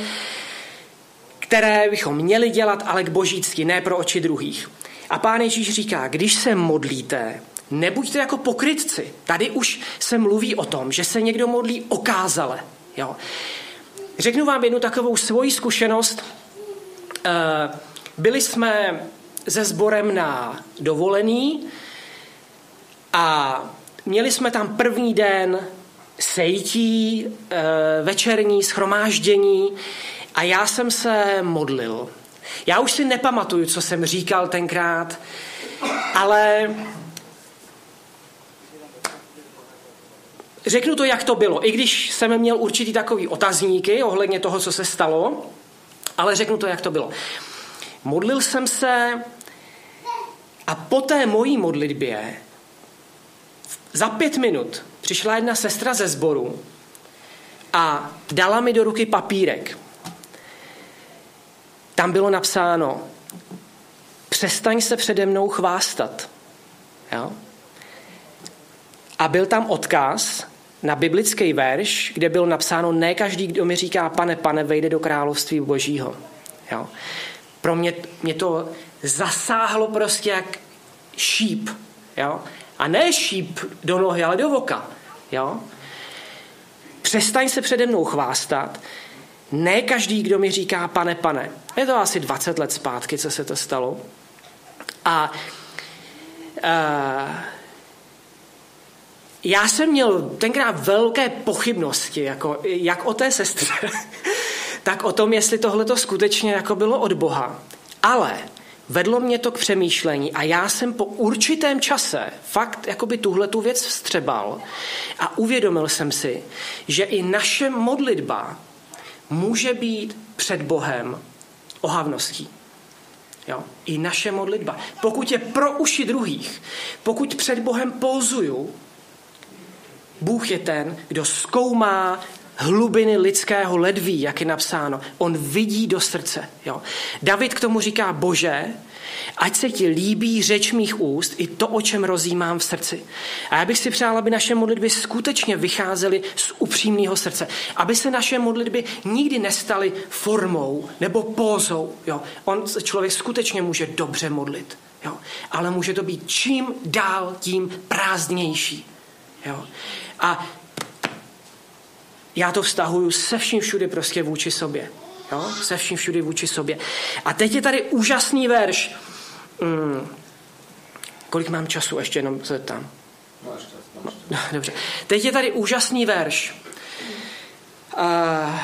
které 1.40 1.90
bychom 1.90 2.16
měli 2.16 2.50
dělat, 2.50 2.84
ale 2.86 3.04
k 3.04 3.10
božíctví, 3.10 3.66
ne 3.66 3.82
pro 3.82 3.98
oči 3.98 4.20
druhých. 4.22 4.72
A 5.10 5.20
pán 5.20 5.42
Ježíš 5.42 5.74
říká, 5.74 6.08
když 6.08 6.34
se 6.34 6.56
modlíte, 6.56 7.42
nebuďte 7.72 8.20
jako 8.20 8.38
pokrytci. 8.38 9.14
Tady 9.24 9.50
už 9.50 9.80
se 10.00 10.18
mluví 10.18 10.56
o 10.56 10.66
tom, 10.66 10.92
že 10.92 11.04
se 11.04 11.22
někdo 11.22 11.48
modlí 11.48 11.86
okázale. 11.90 12.60
Jo? 12.98 13.16
Řeknu 14.20 14.46
vám 14.46 14.64
jednu 14.64 14.80
takovou 14.80 15.18
svoji 15.18 15.52
zkušenost. 15.52 16.24
Eh, 17.26 17.30
byli 18.18 18.42
jsme 18.42 19.02
se 19.48 19.66
sborem 19.66 20.16
na 20.16 20.60
dovolený 20.80 21.68
a 23.14 23.64
měli 24.06 24.32
jsme 24.32 24.52
tam 24.52 24.78
první 24.78 25.14
den 25.14 25.60
sejtí, 26.20 27.26
eh, 27.50 27.64
večerní 28.04 28.64
schromáždění 28.64 29.74
a 30.36 30.44
já 30.44 30.68
jsem 30.68 30.92
se 30.92 31.38
modlil. 31.42 32.10
Já 32.66 32.80
už 32.80 32.92
si 32.92 33.06
nepamatuju, 33.06 33.66
co 33.66 33.82
jsem 33.82 34.06
říkal 34.06 34.48
tenkrát, 34.48 35.20
ale 36.14 36.76
řeknu 40.66 40.96
to, 40.96 41.04
jak 41.04 41.24
to 41.24 41.36
bylo. 41.36 41.68
I 41.68 41.72
když 41.72 42.12
jsem 42.12 42.38
měl 42.38 42.58
určitý 42.58 42.94
takový 42.94 43.28
otazníky 43.28 44.04
ohledně 44.04 44.40
toho, 44.40 44.60
co 44.60 44.72
se 44.72 44.86
stalo, 44.86 45.46
ale 46.18 46.36
řeknu 46.36 46.58
to, 46.58 46.68
jak 46.68 46.82
to 46.82 46.92
bylo. 46.92 47.10
Modlil 48.04 48.42
jsem 48.42 48.68
se 48.68 49.24
a 50.68 50.76
po 50.76 51.02
té 51.02 51.26
mojí 51.26 51.58
modlitbě 51.58 52.38
za 53.94 54.10
pět 54.10 54.38
minut 54.38 54.86
přišla 55.02 55.36
jedna 55.36 55.56
sestra 55.56 55.94
ze 55.94 56.08
sboru 56.08 56.60
a 57.74 58.12
dala 58.32 58.62
mi 58.62 58.74
do 58.74 58.84
ruky 58.84 59.06
papírek. 59.06 59.78
Tam 61.96 62.12
bylo 62.12 62.30
napsáno, 62.30 63.02
přestaň 64.30 64.82
se 64.82 64.98
přede 64.98 65.26
mnou 65.26 65.50
chvástat. 65.50 66.30
Jo? 67.12 67.32
A 69.20 69.28
byl 69.28 69.46
tam 69.46 69.70
odkaz 69.70 70.48
na 70.84 70.96
biblický 70.96 71.54
verš, 71.54 72.12
kde 72.14 72.30
bylo 72.30 72.46
napsáno, 72.46 72.92
ne 72.92 73.16
každý, 73.16 73.48
kdo 73.48 73.66
mi 73.66 73.76
říká, 73.76 74.10
pane, 74.10 74.36
pane, 74.36 74.64
vejde 74.64 74.90
do 74.90 75.00
království 75.00 75.60
božího. 75.60 76.16
Jo? 76.72 76.88
Pro 77.62 77.76
mě, 77.76 77.94
mě 78.24 78.34
to 78.34 78.70
zasáhlo 79.04 79.88
prostě 79.88 80.30
jak 80.30 80.60
šíp. 81.18 81.70
Jo? 82.18 82.40
A 82.80 82.88
ne 82.88 83.14
šíp 83.14 83.60
do 83.84 84.00
nohy, 84.00 84.24
ale 84.24 84.38
do 84.38 84.50
voka. 84.50 84.88
Jo? 85.32 85.60
Přestaň 87.02 87.50
se 87.50 87.62
přede 87.62 87.86
mnou 87.86 88.06
chvástat. 88.06 88.80
Ne 89.52 89.82
každý, 89.82 90.24
kdo 90.24 90.40
mi 90.40 90.52
říká 90.52 90.88
pane, 90.88 91.16
pane. 91.16 91.52
Je 91.78 91.86
to 91.86 91.96
asi 91.96 92.20
20 92.20 92.60
let 92.60 92.72
zpátky, 92.72 93.18
co 93.18 93.32
se 93.32 93.46
to 93.46 93.56
stalo. 93.56 93.98
A 95.06 95.32
uh, 96.64 97.36
já 99.44 99.68
jsem 99.68 99.92
měl 99.92 100.22
tenkrát 100.22 100.72
velké 100.72 101.30
pochybnosti, 101.30 102.24
jako, 102.24 102.60
jak 102.64 103.06
o 103.06 103.14
té 103.14 103.32
sestře, 103.32 103.74
tak 104.84 105.04
o 105.04 105.12
tom, 105.12 105.34
jestli 105.34 105.58
tohle 105.58 105.86
to 105.86 105.98
skutečně 105.98 106.52
jako 106.52 106.76
bylo 106.76 107.00
od 107.00 107.14
Boha. 107.14 107.60
Ale 108.04 108.40
vedlo 108.90 109.20
mě 109.20 109.38
to 109.38 109.52
k 109.52 109.58
přemýšlení 109.58 110.34
a 110.34 110.44
já 110.44 110.70
jsem 110.70 110.94
po 110.94 111.06
určitém 111.06 111.82
čase 111.82 112.32
fakt 112.44 112.88
jakoby 112.88 113.18
tuhle 113.18 113.48
tu 113.48 113.62
věc 113.62 113.86
vstřebal 113.86 114.62
a 115.20 115.38
uvědomil 115.38 115.88
jsem 115.88 116.12
si, 116.12 116.44
že 116.88 117.04
i 117.04 117.24
naše 117.24 117.70
modlitba 117.70 118.60
může 119.30 119.74
být 119.74 120.18
před 120.36 120.62
Bohem 120.62 121.22
ohavností. 121.82 122.50
Jo? 123.48 123.64
I 123.86 123.98
naše 123.98 124.32
modlitba. 124.32 124.78
Pokud 125.02 125.32
je 125.32 125.38
pro 125.38 125.72
uši 125.72 126.06
druhých, 126.06 126.62
pokud 127.04 127.36
před 127.36 127.60
Bohem 127.60 127.92
pouzuju, 127.92 128.70
Bůh 130.22 130.52
je 130.52 130.60
ten, 130.60 130.98
kdo 131.08 131.26
zkoumá 131.26 132.24
hlubiny 132.60 133.18
lidského 133.18 133.78
ledví, 133.78 134.22
jak 134.22 134.40
je 134.40 134.46
napsáno. 134.46 135.02
On 135.18 135.38
vidí 135.38 135.88
do 135.88 136.00
srdce. 136.00 136.50
Jo. 136.66 136.82
David 137.22 137.54
k 137.54 137.60
tomu 137.60 137.80
říká, 137.80 138.14
bože, 138.14 138.66
ať 139.38 139.56
se 139.56 139.70
ti 139.70 139.88
líbí 139.88 140.44
řeč 140.44 140.72
mých 140.72 141.02
úst 141.02 141.34
i 141.38 141.48
to, 141.48 141.68
o 141.68 141.82
čem 141.82 142.04
rozjímám 142.04 142.60
v 142.60 142.64
srdci. 142.64 143.04
A 143.50 143.58
já 143.58 143.66
bych 143.66 143.78
si 143.78 143.90
přál, 143.90 144.18
aby 144.18 144.30
naše 144.30 144.56
modlitby 144.56 144.90
skutečně 144.90 145.58
vycházely 145.58 146.22
z 146.36 146.54
upřímného 146.60 147.16
srdce. 147.16 147.48
Aby 147.76 147.96
se 147.96 148.12
naše 148.12 148.40
modlitby 148.40 148.84
nikdy 149.06 149.40
nestaly 149.40 149.94
formou 150.10 150.90
nebo 151.00 151.24
pózou. 151.24 151.94
Jo. 152.08 152.22
On 152.46 152.64
člověk 152.84 153.12
skutečně 153.12 153.62
může 153.62 153.88
dobře 153.88 154.30
modlit. 154.30 154.78
Jo. 155.06 155.18
Ale 155.52 155.72
může 155.72 155.94
to 155.94 156.04
být 156.04 156.24
čím 156.26 156.74
dál 156.86 157.36
tím 157.40 157.72
prázdnější. 157.88 158.86
Jo. 159.46 159.66
A 160.20 160.50
já 162.40 162.52
to 162.52 162.62
vztahuju 162.62 163.12
se 163.12 163.38
vším 163.38 163.62
všude 163.62 163.88
prostě 163.88 164.24
vůči 164.24 164.52
sobě. 164.52 164.90
Jo? 165.32 165.52
Se 165.62 165.78
vším 165.78 165.98
všude 165.98 166.22
vůči 166.22 166.48
sobě. 166.48 166.78
A 167.26 167.34
teď 167.34 167.56
je 167.56 167.62
tady 167.62 167.82
úžasný 167.82 168.48
verš. 168.48 168.96
Hmm. 169.62 170.08
Kolik 171.30 171.50
mám 171.50 171.68
času? 171.68 172.00
Ještě 172.00 172.20
jenom 172.20 172.46
se 172.46 172.60
tam. 172.60 172.90
No, 174.30 174.40
dobře. 174.52 174.72
Teď 175.08 175.26
je 175.26 175.32
tady 175.32 175.52
úžasný 175.52 176.06
verš. 176.06 176.56
Uh, 177.98 178.60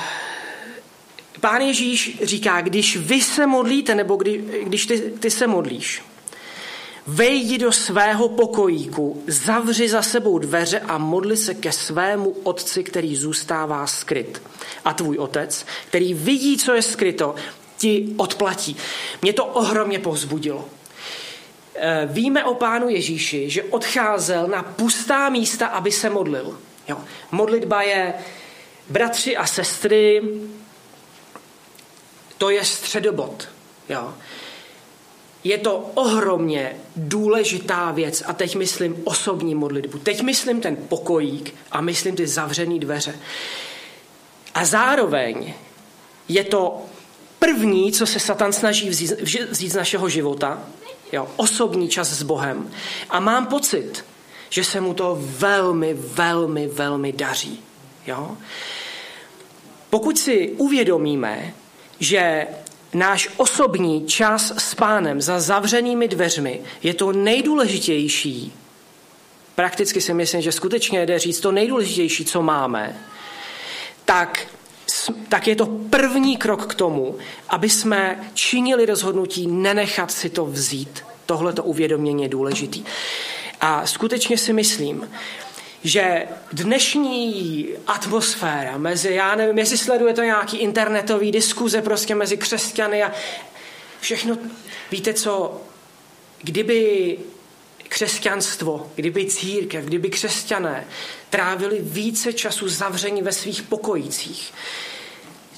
Pán 1.42 1.62
Ježíš 1.62 2.20
říká, 2.24 2.62
když 2.62 2.98
vy 2.98 3.22
se 3.22 3.48
modlíte, 3.48 3.96
nebo 3.96 4.16
kdy, 4.16 4.44
když 4.64 4.86
ty, 4.86 5.00
ty 5.00 5.32
se 5.32 5.48
modlíš, 5.48 6.02
Vejdi 7.08 7.58
do 7.58 7.72
svého 7.72 8.30
pokojíku, 8.30 9.24
zavři 9.28 9.90
za 9.90 10.02
sebou 10.02 10.40
dveře 10.40 10.80
a 10.80 10.98
modli 10.98 11.38
se 11.38 11.54
ke 11.54 11.72
svému 11.72 12.36
otci, 12.44 12.84
který 12.84 13.16
zůstává 13.16 13.88
skryt. 13.88 14.42
A 14.86 14.94
tvůj 14.94 15.18
otec, 15.18 15.66
který 15.88 16.14
vidí, 16.14 16.58
co 16.58 16.74
je 16.74 16.82
skryto, 16.82 17.36
ti 17.78 18.14
odplatí. 18.18 18.78
Mě 19.22 19.34
to 19.34 19.46
ohromně 19.46 20.00
povzbudilo. 20.00 20.66
Eh, 21.76 22.08
víme 22.12 22.44
o 22.44 22.54
pánu 22.54 22.90
Ježíši, 22.90 23.50
že 23.50 23.64
odcházel 23.64 24.48
na 24.48 24.64
pustá 24.64 25.30
místa, 25.30 25.68
aby 25.68 25.92
se 25.92 26.10
modlil. 26.10 26.60
Jo. 26.88 26.98
Modlitba 27.32 27.82
je 27.82 28.14
bratři 28.90 29.38
a 29.38 29.46
sestry, 29.46 30.22
to 32.38 32.50
je 32.50 32.66
středobod. 32.66 33.50
Jo 33.90 34.14
je 35.46 35.58
to 35.58 35.92
ohromně 35.94 36.76
důležitá 36.96 37.92
věc 37.92 38.24
a 38.26 38.34
teď 38.34 38.56
myslím 38.56 39.02
osobní 39.04 39.56
modlitbu. 39.56 39.98
Teď 39.98 40.22
myslím 40.22 40.62
ten 40.62 40.76
pokojík 40.76 41.56
a 41.72 41.82
myslím 41.82 42.16
ty 42.16 42.28
zavřené 42.28 42.80
dveře. 42.80 43.20
A 44.54 44.66
zároveň 44.66 45.54
je 46.28 46.44
to 46.44 46.82
první, 47.40 47.92
co 47.92 48.06
se 48.06 48.20
Satan 48.20 48.54
snaží 48.54 48.90
vzít, 48.90 49.12
vzít 49.50 49.70
z 49.70 49.76
našeho 49.76 50.10
života, 50.10 50.64
jo, 51.12 51.28
osobní 51.36 51.90
čas 51.90 52.10
s 52.10 52.24
Bohem. 52.24 52.72
A 53.10 53.20
mám 53.20 53.46
pocit, 53.46 54.06
že 54.50 54.64
se 54.64 54.82
mu 54.82 54.94
to 54.94 55.18
velmi, 55.22 55.94
velmi, 55.94 56.68
velmi 56.68 57.12
daří. 57.12 57.60
Jo? 58.08 58.38
Pokud 59.90 60.20
si 60.20 60.56
uvědomíme, 60.58 61.54
že 62.00 62.48
náš 62.96 63.30
osobní 63.38 64.08
čas 64.08 64.54
s 64.58 64.76
pánem 64.76 65.22
za 65.22 65.40
zavřenými 65.40 66.08
dveřmi 66.08 66.62
je 66.84 66.94
to 66.94 67.12
nejdůležitější. 67.12 68.54
Prakticky 69.56 70.02
si 70.02 70.14
myslím, 70.14 70.42
že 70.42 70.52
skutečně 70.52 71.06
jde 71.06 71.20
říct 71.20 71.40
to 71.40 71.52
nejdůležitější, 71.52 72.26
co 72.26 72.42
máme. 72.42 72.96
Tak, 74.06 74.48
tak 75.30 75.48
je 75.48 75.56
to 75.56 75.66
první 75.66 76.38
krok 76.38 76.66
k 76.66 76.76
tomu, 76.76 77.16
aby 77.50 77.70
jsme 77.70 78.30
činili 78.34 78.86
rozhodnutí 78.86 79.48
nenechat 79.48 80.12
si 80.12 80.30
to 80.30 80.46
vzít. 80.46 81.04
Tohle 81.26 81.54
to 81.54 81.64
uvědomění 81.64 82.24
je 82.24 82.30
důležitý. 82.30 82.86
A 83.62 83.88
skutečně 83.88 84.38
si 84.38 84.54
myslím, 84.54 85.10
že 85.86 86.28
dnešní 86.54 87.68
atmosféra 87.88 88.78
mezi, 88.78 89.14
já 89.14 89.36
nevím, 89.36 89.58
jestli 89.58 89.78
sledujete 89.78 90.26
nějaký 90.26 90.58
internetový 90.58 91.32
diskuze 91.32 91.82
prostě 91.82 92.16
mezi 92.16 92.38
křesťany 92.38 93.04
a 93.04 93.12
všechno, 94.02 94.38
víte 94.92 95.14
co, 95.14 95.62
kdyby 96.42 97.18
křesťanstvo, 97.88 98.92
kdyby 98.96 99.26
církev, 99.26 99.86
kdyby 99.86 100.10
křesťané 100.10 100.88
trávili 101.30 101.78
více 101.82 102.34
času 102.34 102.70
zavření 102.70 103.22
ve 103.22 103.32
svých 103.32 103.62
pokojicích, 103.62 104.54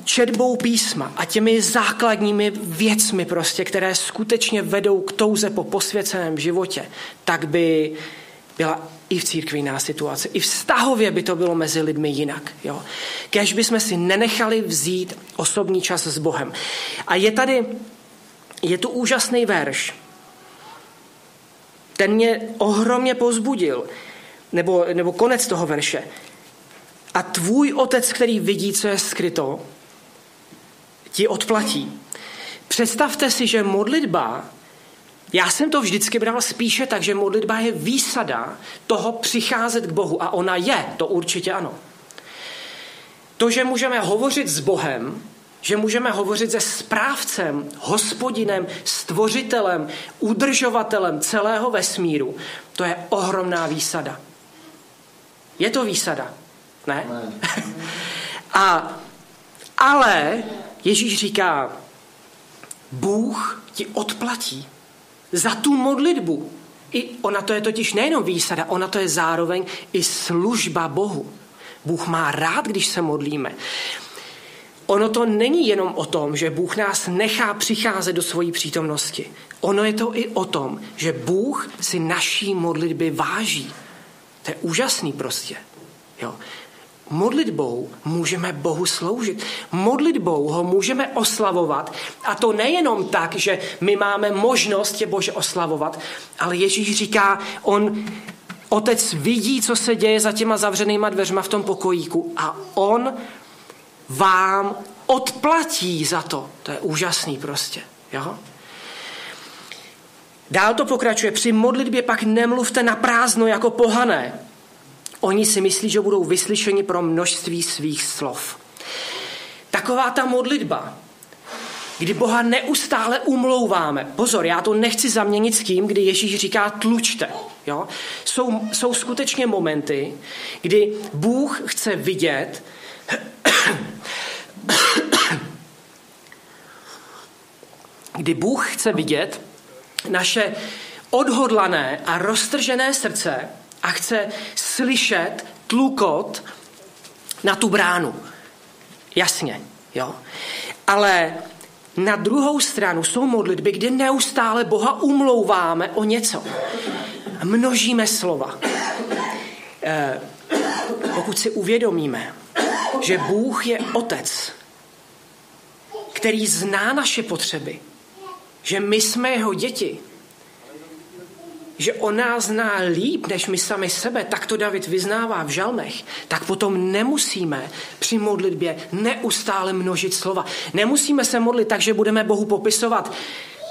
četbou 0.03 0.55
písma 0.55 1.13
a 1.15 1.25
těmi 1.25 1.61
základními 1.61 2.51
věcmi 2.55 3.25
prostě, 3.25 3.65
které 3.65 3.95
skutečně 3.95 4.61
vedou 4.61 5.01
k 5.01 5.11
touze 5.11 5.49
po 5.49 5.63
posvěceném 5.63 6.37
životě, 6.37 6.85
tak 7.25 7.47
by 7.47 7.95
byla 8.57 8.87
i 9.09 9.19
v 9.19 9.23
církvi 9.23 9.57
jiná 9.57 9.79
situace. 9.79 10.29
I 10.33 10.39
vztahově 10.39 11.11
by 11.11 11.23
to 11.23 11.35
bylo 11.35 11.55
mezi 11.55 11.81
lidmi 11.81 12.09
jinak. 12.09 12.51
Jo? 12.63 12.83
Kež 13.29 13.53
bychom 13.53 13.79
si 13.79 13.97
nenechali 13.97 14.61
vzít 14.61 15.17
osobní 15.35 15.81
čas 15.81 16.07
s 16.07 16.17
Bohem. 16.17 16.53
A 17.07 17.15
je 17.15 17.31
tady, 17.31 17.65
je 18.61 18.77
tu 18.77 18.89
úžasný 18.89 19.45
verš. 19.45 19.93
Ten 21.97 22.11
mě 22.11 22.41
ohromně 22.57 23.15
pozbudil. 23.15 23.83
Nebo, 24.51 24.85
nebo 24.93 25.13
konec 25.13 25.47
toho 25.47 25.67
verše. 25.67 26.03
A 27.13 27.23
tvůj 27.23 27.73
otec, 27.73 28.13
který 28.13 28.39
vidí, 28.39 28.73
co 28.73 28.87
je 28.87 28.97
skryto, 28.97 29.59
ti 31.11 31.27
odplatí. 31.27 31.99
Představte 32.67 33.31
si, 33.31 33.47
že 33.47 33.63
modlitba, 33.63 34.45
já 35.33 35.49
jsem 35.49 35.71
to 35.71 35.81
vždycky 35.81 36.19
bral 36.19 36.41
spíše 36.41 36.85
tak, 36.85 37.03
že 37.03 37.15
modlitba 37.15 37.59
je 37.59 37.71
výsada 37.71 38.57
toho 38.87 39.11
přicházet 39.11 39.87
k 39.87 39.91
Bohu. 39.91 40.23
A 40.23 40.33
ona 40.33 40.55
je, 40.55 40.85
to 40.97 41.07
určitě 41.07 41.53
ano. 41.53 41.73
To, 43.37 43.49
že 43.49 43.63
můžeme 43.63 43.99
hovořit 43.99 44.47
s 44.47 44.59
Bohem, 44.59 45.23
že 45.61 45.77
můžeme 45.77 46.11
hovořit 46.11 46.51
se 46.51 46.59
správcem, 46.59 47.69
hospodinem, 47.79 48.67
stvořitelem, 48.83 49.87
udržovatelem 50.19 51.19
celého 51.19 51.71
vesmíru, 51.71 52.35
to 52.75 52.83
je 52.83 52.95
ohromná 53.09 53.67
výsada. 53.67 54.19
Je 55.59 55.69
to 55.69 55.85
výsada, 55.85 56.33
ne? 56.87 57.05
ne. 57.09 57.33
A, 58.53 58.97
ale 59.77 60.43
Ježíš 60.83 61.19
říká, 61.19 61.71
Bůh 62.91 63.63
ti 63.73 63.85
odplatí 63.85 64.67
za 65.31 65.55
tu 65.55 65.73
modlitbu. 65.73 66.51
I 66.93 67.09
ona 67.21 67.41
to 67.41 67.53
je 67.53 67.61
totiž 67.61 67.93
nejenom 67.93 68.23
výsada, 68.23 68.65
ona 68.65 68.87
to 68.87 68.99
je 68.99 69.09
zároveň 69.09 69.65
i 69.93 70.03
služba 70.03 70.87
Bohu. 70.87 71.31
Bůh 71.85 72.07
má 72.07 72.31
rád, 72.31 72.67
když 72.67 72.87
se 72.87 73.01
modlíme. 73.01 73.55
Ono 74.85 75.09
to 75.09 75.25
není 75.25 75.67
jenom 75.67 75.93
o 75.95 76.05
tom, 76.05 76.35
že 76.35 76.49
Bůh 76.49 76.77
nás 76.77 77.07
nechá 77.07 77.53
přicházet 77.53 78.13
do 78.13 78.21
svojí 78.21 78.51
přítomnosti. 78.51 79.31
Ono 79.61 79.83
je 79.83 79.93
to 79.93 80.17
i 80.17 80.27
o 80.27 80.45
tom, 80.45 80.81
že 80.95 81.13
Bůh 81.13 81.69
si 81.81 81.99
naší 81.99 82.55
modlitby 82.55 83.11
váží. 83.11 83.73
To 84.43 84.51
je 84.51 84.55
úžasný 84.61 85.13
prostě. 85.13 85.55
Jo. 86.21 86.35
Modlitbou 87.09 87.89
můžeme 88.05 88.53
Bohu 88.53 88.85
sloužit. 88.85 89.43
Modlitbou 89.71 90.47
ho 90.47 90.63
můžeme 90.63 91.07
oslavovat. 91.07 91.93
A 92.23 92.35
to 92.35 92.53
nejenom 92.53 93.09
tak, 93.09 93.35
že 93.35 93.59
my 93.81 93.95
máme 93.95 94.31
možnost 94.31 94.91
tě 94.91 95.05
Bože 95.05 95.31
oslavovat, 95.31 95.99
ale 96.39 96.55
Ježíš 96.55 96.97
říká, 96.97 97.39
on, 97.61 98.05
otec 98.69 99.13
vidí, 99.13 99.61
co 99.61 99.75
se 99.75 99.95
děje 99.95 100.19
za 100.19 100.31
těma 100.31 100.57
zavřenýma 100.57 101.09
dveřma 101.09 101.41
v 101.41 101.47
tom 101.47 101.63
pokojíku 101.63 102.33
a 102.37 102.57
on 102.73 103.13
vám 104.09 104.75
odplatí 105.05 106.05
za 106.05 106.21
to. 106.21 106.49
To 106.63 106.71
je 106.71 106.79
úžasný 106.79 107.37
prostě. 107.37 107.81
Jo? 108.13 108.37
Dál 110.51 110.73
to 110.73 110.85
pokračuje. 110.85 111.31
Při 111.31 111.51
modlitbě 111.51 112.01
pak 112.01 112.23
nemluvte 112.23 112.83
na 112.83 112.95
prázdno 112.95 113.47
jako 113.47 113.69
pohané 113.69 114.46
Oni 115.19 115.45
si 115.45 115.61
myslí, 115.61 115.89
že 115.89 116.01
budou 116.01 116.23
vyslyšeni 116.23 116.83
pro 116.83 117.01
množství 117.01 117.63
svých 117.63 118.03
slov. 118.03 118.57
Taková 119.71 120.09
ta 120.09 120.25
modlitba, 120.25 120.97
kdy 121.99 122.13
Boha 122.13 122.41
neustále 122.41 123.19
umlouváme. 123.19 124.13
Pozor, 124.15 124.45
já 124.45 124.61
to 124.61 124.73
nechci 124.73 125.09
zaměnit 125.09 125.55
s 125.55 125.63
tím, 125.63 125.87
kdy 125.87 126.01
Ježíš 126.01 126.39
říká 126.39 126.69
tlučte. 126.69 127.29
Jo? 127.67 127.87
Jsou, 128.25 128.61
jsou 128.73 128.93
skutečně 128.93 129.47
momenty, 129.47 130.13
kdy 130.61 130.93
Bůh 131.13 131.61
chce 131.65 131.95
vidět, 131.95 132.63
kdy 138.17 138.33
Bůh 138.33 138.73
chce 138.73 138.93
vidět 138.93 139.41
naše 140.09 140.55
odhodlané 141.09 142.01
a 142.05 142.17
roztržené 142.17 142.93
srdce 142.93 143.49
a 143.87 143.91
chce 143.91 144.27
slyšet 144.55 145.45
tlukot 145.67 146.43
na 147.43 147.55
tu 147.55 147.69
bránu. 147.69 148.15
Jasně, 149.15 149.61
jo. 149.95 150.15
Ale 150.87 151.33
na 151.97 152.15
druhou 152.15 152.59
stranu 152.59 153.03
jsou 153.03 153.25
modlitby, 153.25 153.71
kdy 153.71 153.91
neustále 153.91 154.63
Boha 154.63 155.01
umlouváme 155.01 155.89
o 155.89 156.03
něco. 156.03 156.43
Množíme 157.43 158.07
slova. 158.07 158.59
E, 159.83 160.21
pokud 161.15 161.39
si 161.39 161.49
uvědomíme, 161.51 162.33
že 163.01 163.17
Bůh 163.17 163.67
je 163.67 163.79
otec, 163.93 164.51
který 166.13 166.47
zná 166.47 166.93
naše 166.93 167.23
potřeby, 167.23 167.79
že 168.63 168.79
my 168.79 169.01
jsme 169.01 169.29
jeho 169.29 169.53
děti, 169.53 169.99
že 171.77 171.93
on 171.93 172.15
nás 172.15 172.45
zná 172.45 172.77
líp 172.77 173.27
než 173.27 173.47
my 173.47 173.57
sami 173.57 173.89
sebe, 173.89 174.23
tak 174.23 174.45
to 174.45 174.57
David 174.57 174.87
vyznává 174.87 175.43
v 175.43 175.49
žalmech, 175.49 176.03
tak 176.27 176.45
potom 176.45 176.91
nemusíme 176.91 177.69
při 177.99 178.17
modlitbě 178.17 178.77
neustále 178.91 179.73
množit 179.73 180.13
slova. 180.13 180.45
Nemusíme 180.73 181.25
se 181.25 181.39
modlit 181.39 181.67
tak, 181.67 181.81
že 181.81 181.93
budeme 181.93 182.23
Bohu 182.23 182.45
popisovat, 182.45 183.13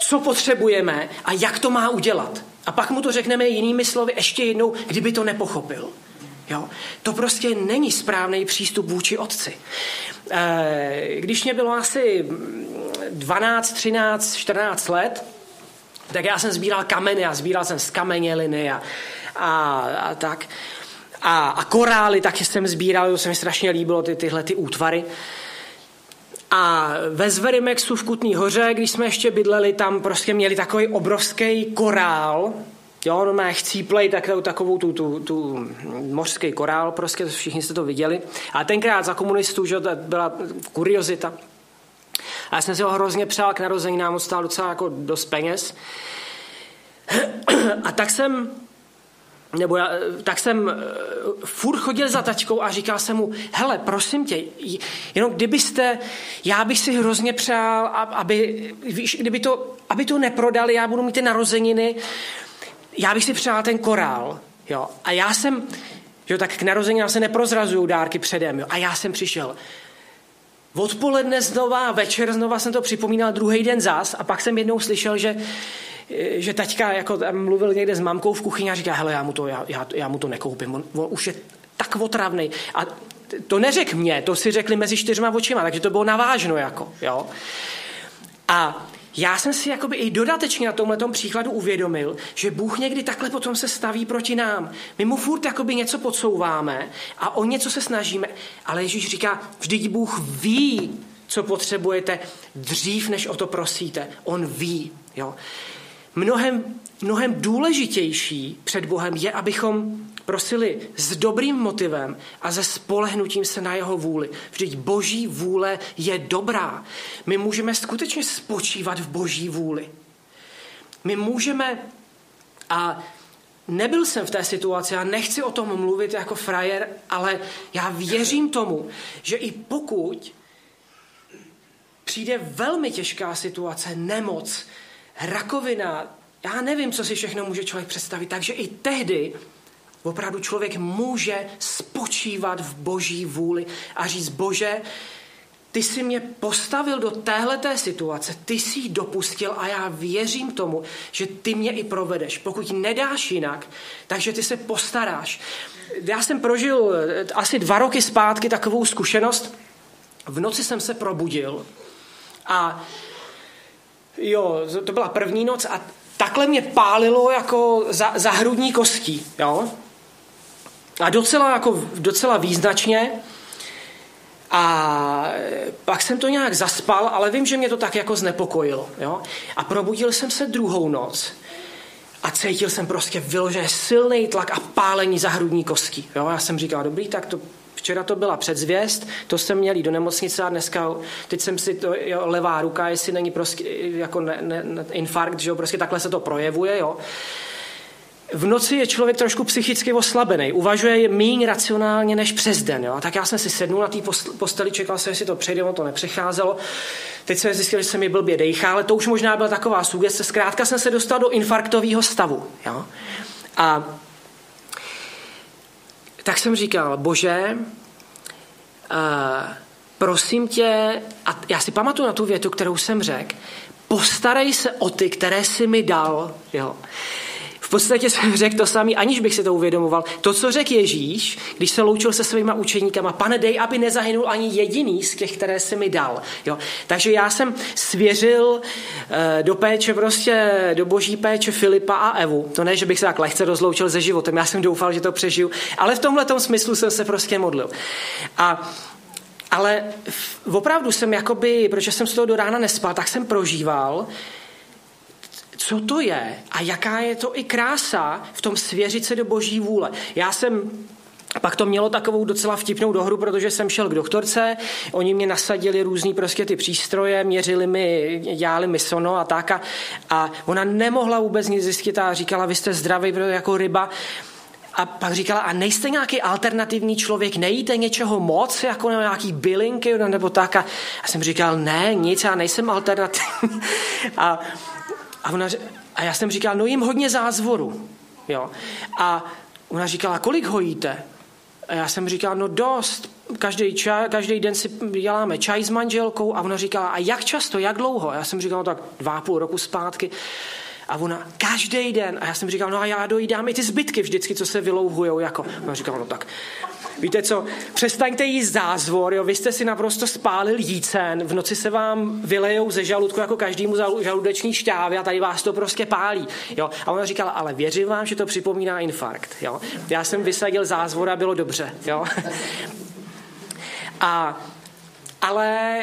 co 0.00 0.20
potřebujeme 0.20 1.08
a 1.24 1.32
jak 1.32 1.58
to 1.58 1.70
má 1.70 1.88
udělat. 1.88 2.44
A 2.66 2.72
pak 2.72 2.90
mu 2.90 3.02
to 3.02 3.12
řekneme 3.12 3.48
jinými 3.48 3.84
slovy 3.84 4.12
ještě 4.16 4.44
jednou, 4.44 4.72
kdyby 4.86 5.12
to 5.12 5.24
nepochopil. 5.24 5.88
Jo? 6.50 6.68
To 7.02 7.12
prostě 7.12 7.54
není 7.54 7.92
správný 7.92 8.44
přístup 8.44 8.86
vůči 8.86 9.18
otci. 9.18 9.56
Eh, 10.30 11.16
když 11.18 11.44
mě 11.44 11.54
bylo 11.54 11.72
asi 11.72 12.26
12, 13.10 13.72
13, 13.72 14.36
14 14.36 14.88
let, 14.88 15.24
tak 16.12 16.24
já 16.24 16.38
jsem 16.38 16.52
sbíral 16.52 16.84
kameny 16.84 17.24
a 17.24 17.34
sbíral 17.34 17.64
jsem 17.64 17.78
z 17.78 17.90
kameněliny 17.90 18.70
a, 18.70 18.82
a, 19.36 19.80
a 19.80 20.14
tak. 20.14 20.46
A, 21.22 21.48
a 21.48 21.64
korály 21.64 22.20
taky 22.20 22.44
jsem 22.44 22.66
sbíral, 22.66 23.10
to 23.10 23.18
se 23.18 23.28
mi 23.28 23.34
strašně 23.34 23.70
líbilo, 23.70 24.02
ty, 24.02 24.16
tyhle 24.16 24.42
ty 24.42 24.54
útvary. 24.54 25.04
A 26.50 26.92
ve 27.10 27.30
Zverimexu 27.30 27.96
v 27.96 28.02
Kutní 28.02 28.34
hoře, 28.34 28.70
když 28.74 28.90
jsme 28.90 29.06
ještě 29.06 29.30
bydleli, 29.30 29.72
tam 29.72 30.00
prostě 30.00 30.34
měli 30.34 30.56
takový 30.56 30.88
obrovský 30.88 31.64
korál, 31.64 32.52
jo, 33.04 33.24
no 33.24 33.32
má 33.32 33.52
chcíplej 33.52 34.08
takovou, 34.08 34.40
takovou 34.40 34.78
tu, 34.78 34.92
tu, 34.92 35.20
tu 35.20 35.68
mořský 36.12 36.52
korál, 36.52 36.92
prostě 36.92 37.26
všichni 37.26 37.62
jste 37.62 37.74
to 37.74 37.84
viděli. 37.84 38.20
A 38.52 38.64
tenkrát 38.64 39.04
za 39.04 39.14
komunistů, 39.14 39.64
že 39.64 39.80
to 39.80 39.90
byla 39.94 40.32
kuriozita, 40.72 41.32
a 42.50 42.56
já 42.56 42.62
jsem 42.62 42.76
si 42.76 42.82
ho 42.82 42.90
hrozně 42.90 43.26
přál 43.26 43.54
k 43.54 43.60
narozeninám, 43.60 44.14
on 44.14 44.20
stál 44.20 44.42
docela 44.42 44.68
jako 44.68 44.88
dost 44.88 45.24
peněz. 45.24 45.74
A 47.84 47.92
tak 47.92 48.10
jsem, 48.10 48.50
nebo 49.58 49.76
já, 49.76 49.88
tak 50.22 50.38
jsem 50.38 50.68
eh, 50.68 50.74
furt 51.44 51.78
chodil 51.78 52.08
za 52.08 52.22
taťkou 52.22 52.62
a 52.62 52.70
říkal 52.70 52.98
jsem 52.98 53.16
mu, 53.16 53.32
hele, 53.52 53.78
prosím 53.78 54.26
tě, 54.26 54.42
jenom 55.14 55.32
kdybyste, 55.32 55.98
já 56.44 56.64
bych 56.64 56.78
si 56.78 56.92
hrozně 56.92 57.32
přál, 57.32 57.86
aby, 57.86 58.74
víš, 58.82 59.16
kdyby 59.20 59.40
to, 59.40 59.76
aby 59.88 60.04
to 60.04 60.18
neprodali, 60.18 60.74
já 60.74 60.88
budu 60.88 61.02
mít 61.02 61.12
ty 61.12 61.22
narozeniny, 61.22 61.94
já 62.98 63.14
bych 63.14 63.24
si 63.24 63.34
přál 63.34 63.62
ten 63.62 63.78
korál, 63.78 64.40
jo. 64.68 64.88
A 65.04 65.12
já 65.12 65.34
jsem, 65.34 65.62
že 66.26 66.38
tak 66.38 66.56
k 66.56 66.62
narozeninám 66.62 67.08
se 67.08 67.20
neprozrazují 67.20 67.88
dárky 67.88 68.18
předem, 68.18 68.58
jo. 68.60 68.66
A 68.68 68.76
já 68.76 68.94
jsem 68.94 69.12
přišel, 69.12 69.56
Odpoledne 70.76 71.42
znova, 71.42 71.92
večer 71.92 72.32
znova 72.32 72.58
jsem 72.58 72.72
to 72.72 72.80
připomínal 72.80 73.32
druhý 73.32 73.62
den 73.62 73.80
zas 73.80 74.14
a 74.18 74.24
pak 74.24 74.40
jsem 74.40 74.58
jednou 74.58 74.80
slyšel, 74.80 75.18
že, 75.18 75.36
že 76.36 76.54
taťka 76.54 76.92
jako 76.92 77.18
mluvil 77.32 77.74
někde 77.74 77.96
s 77.96 78.00
mamkou 78.00 78.32
v 78.32 78.42
kuchyni 78.42 78.70
a 78.70 78.74
říká, 78.74 78.92
hele, 78.92 79.12
já 79.12 79.22
mu 79.22 79.32
to, 79.32 79.46
já, 79.46 79.64
já, 79.68 79.86
já 79.94 80.08
mu 80.08 80.18
to 80.18 80.28
nekoupím, 80.28 80.74
on, 80.74 80.84
on 80.94 81.06
už 81.10 81.26
je 81.26 81.34
tak 81.76 81.96
otravný. 81.96 82.50
A 82.74 82.86
to 83.46 83.58
neřek 83.58 83.94
mě, 83.94 84.22
to 84.22 84.36
si 84.36 84.50
řekli 84.50 84.76
mezi 84.76 84.96
čtyřma 84.96 85.30
očima, 85.30 85.62
takže 85.62 85.80
to 85.80 85.90
bylo 85.90 86.04
navážno 86.04 86.56
jako, 86.56 86.92
jo. 87.02 87.26
A 88.48 88.86
já 89.16 89.38
jsem 89.38 89.52
si 89.52 89.68
jakoby 89.68 89.96
i 89.96 90.10
dodatečně 90.10 90.66
na 90.66 90.72
tomhle 90.72 90.96
příkladu 91.12 91.50
uvědomil, 91.50 92.16
že 92.34 92.50
Bůh 92.50 92.78
někdy 92.78 93.02
takhle 93.02 93.30
potom 93.30 93.56
se 93.56 93.68
staví 93.68 94.06
proti 94.06 94.34
nám. 94.34 94.70
My 94.98 95.04
mu 95.04 95.16
furt 95.16 95.44
jakoby 95.44 95.74
něco 95.74 95.98
podsouváme 95.98 96.90
a 97.18 97.36
o 97.36 97.44
něco 97.44 97.70
se 97.70 97.80
snažíme, 97.80 98.28
ale 98.66 98.82
Ježíš 98.82 99.08
říká, 99.08 99.42
vždyť 99.60 99.88
Bůh 99.88 100.20
ví, 100.20 101.00
co 101.26 101.42
potřebujete 101.42 102.18
dřív, 102.54 103.08
než 103.08 103.26
o 103.26 103.34
to 103.34 103.46
prosíte. 103.46 104.08
On 104.24 104.46
ví. 104.46 104.90
Jo? 105.16 105.34
Mnohem, 106.14 106.64
mnohem 107.02 107.34
důležitější 107.34 108.60
před 108.64 108.86
Bohem 108.86 109.14
je, 109.16 109.32
abychom 109.32 110.06
prosili 110.26 110.90
s 110.96 111.16
dobrým 111.16 111.56
motivem 111.56 112.16
a 112.42 112.52
se 112.52 112.64
spolehnutím 112.64 113.44
se 113.44 113.60
na 113.60 113.74
jeho 113.74 113.96
vůli. 113.96 114.30
Vždyť 114.50 114.76
boží 114.76 115.26
vůle 115.26 115.78
je 115.96 116.18
dobrá. 116.18 116.84
My 117.26 117.38
můžeme 117.38 117.74
skutečně 117.74 118.24
spočívat 118.24 119.00
v 119.00 119.08
boží 119.08 119.48
vůli. 119.48 119.90
My 121.04 121.16
můžeme, 121.16 121.78
a 122.70 123.02
nebyl 123.68 124.06
jsem 124.06 124.26
v 124.26 124.30
té 124.30 124.44
situaci 124.44 124.96
a 124.96 125.04
nechci 125.04 125.42
o 125.42 125.50
tom 125.50 125.80
mluvit 125.80 126.12
jako 126.12 126.34
frajer, 126.34 126.88
ale 127.10 127.40
já 127.74 127.90
věřím 127.90 128.50
tomu, 128.50 128.88
že 129.22 129.36
i 129.36 129.52
pokud 129.52 130.32
přijde 132.04 132.38
velmi 132.38 132.90
těžká 132.90 133.34
situace, 133.34 133.96
nemoc, 133.96 134.66
rakovina, 135.20 136.18
já 136.44 136.60
nevím, 136.60 136.92
co 136.92 137.04
si 137.04 137.14
všechno 137.14 137.44
může 137.44 137.64
člověk 137.64 137.88
představit, 137.88 138.28
takže 138.28 138.52
i 138.52 138.68
tehdy 138.68 139.32
opravdu 140.06 140.40
člověk 140.40 140.76
může 140.76 141.46
spočívat 141.58 142.60
v 142.60 142.74
boží 142.74 143.24
vůli 143.24 143.66
a 143.96 144.06
říct, 144.06 144.28
bože, 144.28 144.80
ty 145.72 145.82
jsi 145.82 146.02
mě 146.02 146.20
postavil 146.20 146.98
do 146.98 147.10
téhleté 147.10 147.78
situace, 147.78 148.36
ty 148.44 148.54
jsi 148.54 148.78
ji 148.78 148.88
dopustil 148.88 149.54
a 149.58 149.68
já 149.68 149.88
věřím 149.88 150.52
tomu, 150.52 150.82
že 151.12 151.26
ty 151.26 151.54
mě 151.54 151.70
i 151.70 151.84
provedeš. 151.84 152.38
Pokud 152.38 152.72
nedáš 152.72 153.30
jinak, 153.30 153.66
takže 154.06 154.32
ty 154.32 154.42
se 154.42 154.56
postaráš. 154.56 155.40
Já 156.02 156.22
jsem 156.22 156.40
prožil 156.40 156.94
eh, 156.94 157.24
asi 157.34 157.58
dva 157.58 157.78
roky 157.78 158.02
zpátky 158.02 158.48
takovou 158.48 158.84
zkušenost. 158.84 159.54
V 160.26 160.40
noci 160.40 160.64
jsem 160.64 160.80
se 160.80 160.94
probudil 160.94 161.66
a 162.46 162.84
jo, 164.18 164.60
to 164.84 164.92
byla 164.92 165.08
první 165.08 165.44
noc 165.44 165.64
a 165.64 165.80
takhle 166.16 166.46
mě 166.46 166.62
pálilo 166.62 167.30
jako 167.30 167.86
za, 167.90 168.12
za 168.14 168.30
hrudní 168.30 168.72
kostí, 168.72 169.26
jo. 169.38 169.70
A 171.00 171.10
docela, 171.10 171.52
jako, 171.52 171.84
docela 171.94 172.36
význačně. 172.36 173.12
A 174.50 175.32
pak 175.84 176.02
jsem 176.02 176.18
to 176.18 176.28
nějak 176.28 176.54
zaspal, 176.54 177.08
ale 177.12 177.30
vím, 177.30 177.46
že 177.46 177.56
mě 177.56 177.68
to 177.68 177.76
tak 177.76 177.94
jako 177.94 178.16
znepokojilo. 178.16 178.88
Jo? 178.98 179.22
A 179.56 179.64
probudil 179.64 180.12
jsem 180.12 180.30
se 180.30 180.46
druhou 180.46 180.88
noc 180.88 181.32
a 182.22 182.30
cítil 182.30 182.70
jsem 182.70 182.86
prostě 182.86 183.20
vyloženě 183.20 183.68
silný 183.68 184.28
tlak 184.28 184.50
a 184.50 184.60
pálení 184.60 185.18
za 185.18 185.28
hrudní 185.28 185.64
kostí. 185.64 186.10
Jo? 186.16 186.28
Já 186.28 186.38
jsem 186.38 186.58
říkal, 186.58 186.84
dobrý, 186.84 187.08
tak 187.08 187.26
to 187.26 187.40
Včera 187.86 188.02
to 188.02 188.16
byla 188.16 188.36
předzvěst, 188.36 189.06
to 189.26 189.38
jsem 189.38 189.58
měl 189.58 189.82
do 189.82 189.90
nemocnice 189.90 190.42
a 190.42 190.48
dneska, 190.48 190.94
teď 191.28 191.40
jsem 191.40 191.58
si 191.58 191.74
to, 191.74 191.94
jo, 191.94 192.22
levá 192.24 192.62
ruka, 192.62 192.88
jestli 192.88 193.12
není 193.12 193.30
prostě 193.30 193.64
jako 193.80 194.20
ne, 194.20 194.38
ne, 194.42 194.84
infarkt, 194.92 195.40
že 195.40 195.50
jo, 195.50 195.56
prostě 195.56 195.78
takhle 195.78 196.00
se 196.00 196.08
to 196.08 196.20
projevuje, 196.20 196.78
jo. 196.78 196.96
V 198.32 198.46
noci 198.46 198.76
je 198.76 198.86
člověk 198.86 199.16
trošku 199.16 199.44
psychicky 199.44 199.92
oslabený, 199.92 200.52
uvažuje 200.52 201.08
méně 201.08 201.46
racionálně 201.46 202.16
než 202.16 202.32
přes 202.32 202.62
den. 202.62 202.84
Jo? 202.84 202.98
Tak 203.00 203.14
já 203.14 203.24
jsem 203.24 203.38
si 203.38 203.50
sednul 203.50 203.80
na 203.80 203.88
té 203.88 203.98
posteli, 204.38 204.70
čekal 204.70 204.98
jsem, 204.98 205.10
jestli 205.10 205.26
to 205.26 205.36
přejde, 205.36 205.62
ono 205.62 205.72
to 205.72 205.84
nepřecházelo. 205.84 206.56
Teď 207.24 207.38
jsem 207.38 207.54
zjistil, 207.54 207.82
že 207.82 207.88
se 207.88 207.98
mi 207.98 208.08
blbě 208.08 208.36
dejchá, 208.36 208.72
ale 208.72 208.84
to 208.84 208.94
už 208.94 209.06
možná 209.06 209.36
byla 209.36 209.48
taková 209.48 209.84
sugestce. 209.84 210.24
Zkrátka 210.24 210.64
jsem 210.64 210.78
se 210.78 210.90
dostal 210.90 211.18
do 211.18 211.30
infarktového 211.30 212.02
stavu. 212.02 212.46
Jo? 212.66 212.86
A 213.56 213.84
tak 216.22 216.38
jsem 216.38 216.56
říkal, 216.56 216.96
bože, 216.96 217.58
uh, 218.90 219.52
prosím 219.98 220.48
tě, 220.48 221.02
a 221.26 221.40
já 221.48 221.60
si 221.60 221.70
pamatuju 221.70 222.06
na 222.06 222.12
tu 222.12 222.24
větu, 222.24 222.50
kterou 222.50 222.76
jsem 222.76 223.02
řekl, 223.02 223.36
postarej 223.88 224.52
se 224.52 224.72
o 224.72 224.90
ty, 224.90 225.10
které 225.10 225.44
jsi 225.44 225.66
mi 225.66 225.82
dal. 225.82 226.34
Jo. 226.52 226.76
V 227.66 227.68
podstatě 227.68 228.10
jsem 228.10 228.36
řekl 228.36 228.56
to 228.56 228.66
samý, 228.66 228.96
aniž 228.96 229.20
bych 229.20 229.34
si 229.34 229.44
to 229.44 229.54
uvědomoval. 229.54 230.04
To, 230.20 230.34
co 230.34 230.52
řekl 230.52 230.72
Ježíš, 230.72 231.38
když 231.56 231.70
se 231.70 231.82
loučil 231.82 232.12
se 232.12 232.24
svýma 232.24 232.54
učeníkama, 232.54 233.12
pane, 233.12 233.38
dej, 233.38 233.60
aby 233.60 233.78
nezahynul 233.78 234.28
ani 234.28 234.48
jediný 234.48 235.02
z 235.02 235.16
těch, 235.16 235.32
které 235.32 235.60
jsi 235.60 235.76
mi 235.76 235.88
dal. 235.88 236.22
Jo? 236.46 236.58
Takže 236.86 237.12
já 237.12 237.30
jsem 237.30 237.54
svěřil 237.74 238.60
e, 239.10 239.42
do 239.42 239.54
péče 239.54 239.94
prostě, 239.94 240.50
do 240.74 240.84
boží 240.84 241.16
péče 241.16 241.52
Filipa 241.52 241.94
a 241.94 242.18
Evu. 242.18 242.50
To 242.54 242.64
ne, 242.64 242.76
že 242.76 242.86
bych 242.86 242.98
se 242.98 243.06
tak 243.06 243.18
lehce 243.18 243.44
rozloučil 243.44 243.90
se 243.90 244.00
životem, 244.00 244.36
já 244.36 244.44
jsem 244.44 244.62
doufal, 244.62 244.92
že 244.92 245.00
to 245.00 245.12
přežiju, 245.12 245.50
ale 245.78 245.94
v 245.94 245.98
tomhle 245.98 246.26
smyslu 246.38 246.74
jsem 246.74 246.90
se 246.90 247.04
prostě 247.04 247.38
modlil. 247.38 247.70
A 248.38 248.72
ale 249.50 249.84
opravdu 250.52 250.92
jsem 250.92 251.12
jakoby, 251.12 251.68
protože 251.68 251.92
jsem 251.92 252.06
z 252.06 252.14
toho 252.14 252.26
do 252.26 252.36
rána 252.36 252.58
nespal, 252.58 252.94
tak 252.94 253.08
jsem 253.08 253.26
prožíval, 253.26 254.06
co 255.56 255.80
to 255.80 256.00
je 256.00 256.38
a 256.50 256.60
jaká 256.60 256.98
je 256.98 257.16
to 257.16 257.38
i 257.38 257.44
krása 257.44 258.22
v 258.32 258.42
tom 258.42 258.56
svěřit 258.56 259.04
se 259.04 259.16
do 259.16 259.24
boží 259.24 259.60
vůle. 259.60 259.90
Já 260.14 260.32
jsem 260.32 260.70
pak 261.40 261.56
to 261.56 261.66
mělo 261.66 261.90
takovou 261.90 262.24
docela 262.24 262.56
vtipnou 262.56 262.92
dohru, 262.92 263.16
protože 263.16 263.50
jsem 263.50 263.68
šel 263.68 263.88
k 263.88 263.94
doktorce, 263.94 264.56
oni 264.92 265.14
mě 265.14 265.26
nasadili 265.26 265.82
různý 265.82 266.14
prostě 266.14 266.46
ty 266.46 266.56
přístroje, 266.56 267.24
měřili 267.24 267.66
mi, 267.66 268.18
dělali 268.36 268.66
mi 268.66 268.78
sono 268.78 269.16
a 269.16 269.24
tak 269.24 269.50
a, 269.50 269.60
a 270.10 270.30
ona 270.46 270.64
nemohla 270.64 271.20
vůbec 271.20 271.48
nic 271.48 271.64
zjistit 271.64 271.98
a 271.98 272.14
říkala, 272.14 272.46
vy 272.46 272.54
jste 272.54 272.72
zdravý 272.72 273.12
jako 273.28 273.56
ryba. 273.56 273.90
A 274.74 274.86
pak 274.86 275.12
říkala, 275.12 275.40
a 275.40 275.52
nejste 275.52 275.90
nějaký 275.90 276.22
alternativní 276.22 276.96
člověk, 276.96 277.36
nejíte 277.36 277.76
něčeho 277.76 278.20
moc, 278.20 278.62
jako 278.62 278.90
nějaký 278.90 279.32
bylinky 279.32 279.98
nebo 279.98 280.30
tak. 280.30 280.56
A 280.56 280.64
já 281.02 281.08
jsem 281.08 281.22
říkal, 281.22 281.58
ne, 281.58 281.94
nic, 281.94 282.24
já 282.24 282.34
nejsem 282.34 282.70
alternativní. 282.70 283.60
A 284.16 284.38
a, 285.26 285.32
ona, 285.32 285.48
a 285.94 286.02
já 286.02 286.14
jsem 286.14 286.30
říkal, 286.30 286.56
no 286.56 286.66
jim 286.66 286.80
hodně 286.80 287.10
zázvoru. 287.10 287.88
Jo. 288.28 288.50
A 289.00 289.24
ona 289.68 289.86
říkala, 289.86 290.18
kolik 290.18 290.46
hojíte? 290.46 291.02
A 291.68 291.74
já 291.74 291.88
jsem 291.88 292.08
říkal, 292.08 292.36
no 292.36 292.48
dost, 292.48 293.10
každý, 293.38 293.74
čaj, 293.74 294.08
každý 294.08 294.40
den 294.40 294.54
si 294.54 294.68
děláme 295.00 295.38
čaj 295.38 295.64
s 295.64 295.70
manželkou 295.70 296.36
a 296.36 296.40
ona 296.40 296.56
říkala, 296.56 296.88
a 296.88 296.98
jak 296.98 297.24
často, 297.24 297.58
jak 297.58 297.76
dlouho? 297.76 298.12
Já 298.12 298.24
jsem 298.24 298.40
říkal, 298.40 298.58
no 298.58 298.64
tak 298.64 298.78
dva 298.98 299.12
a 299.12 299.20
půl 299.20 299.38
roku 299.38 299.58
zpátky. 299.58 300.10
A 300.88 300.96
ona, 300.96 301.28
každý 301.38 301.92
den. 301.92 302.18
A 302.20 302.26
já 302.26 302.34
jsem 302.34 302.50
říkal, 302.50 302.70
no 302.70 302.78
a 302.78 302.86
já 302.86 303.06
dojídám 303.06 303.48
i 303.48 303.54
ty 303.54 303.62
zbytky 303.62 304.02
vždycky, 304.02 304.34
co 304.34 304.46
se 304.46 304.60
vylouhujou. 304.60 305.18
Jako. 305.18 305.46
Ona 305.64 305.74
říkala, 305.74 305.98
no 305.98 306.06
tak 306.06 306.26
Víte 306.98 307.22
co, 307.22 307.44
přestaňte 307.74 308.24
jíst 308.24 308.52
zázvor, 308.52 309.14
jo? 309.14 309.24
vy 309.24 309.34
jste 309.34 309.52
si 309.52 309.64
naprosto 309.64 310.06
spálil 310.06 310.58
jícen, 310.58 311.24
v 311.24 311.34
noci 311.34 311.56
se 311.56 311.70
vám 311.70 312.20
vylejou 312.20 312.70
ze 312.70 312.84
žaludku 312.84 313.20
jako 313.20 313.36
každému 313.36 313.76
žaludeční 314.00 314.52
šťávy 314.52 314.98
a 314.98 315.02
tady 315.02 315.20
vás 315.20 315.42
to 315.42 315.52
prostě 315.52 315.86
pálí. 315.86 316.28
Jo? 316.56 316.70
A 316.86 316.92
ona 316.92 317.04
říkala, 317.04 317.30
ale 317.30 317.54
věřím 317.54 317.88
vám, 317.88 318.06
že 318.06 318.16
to 318.16 318.26
připomíná 318.26 318.80
infarkt. 318.80 319.36
Jo? 319.40 319.60
Já 319.88 320.04
jsem 320.04 320.22
vysadil 320.22 320.64
zázvor 320.64 321.10
a 321.10 321.16
bylo 321.16 321.34
dobře. 321.34 321.74
Jo? 321.86 322.04
A, 324.00 324.40
ale 325.22 325.78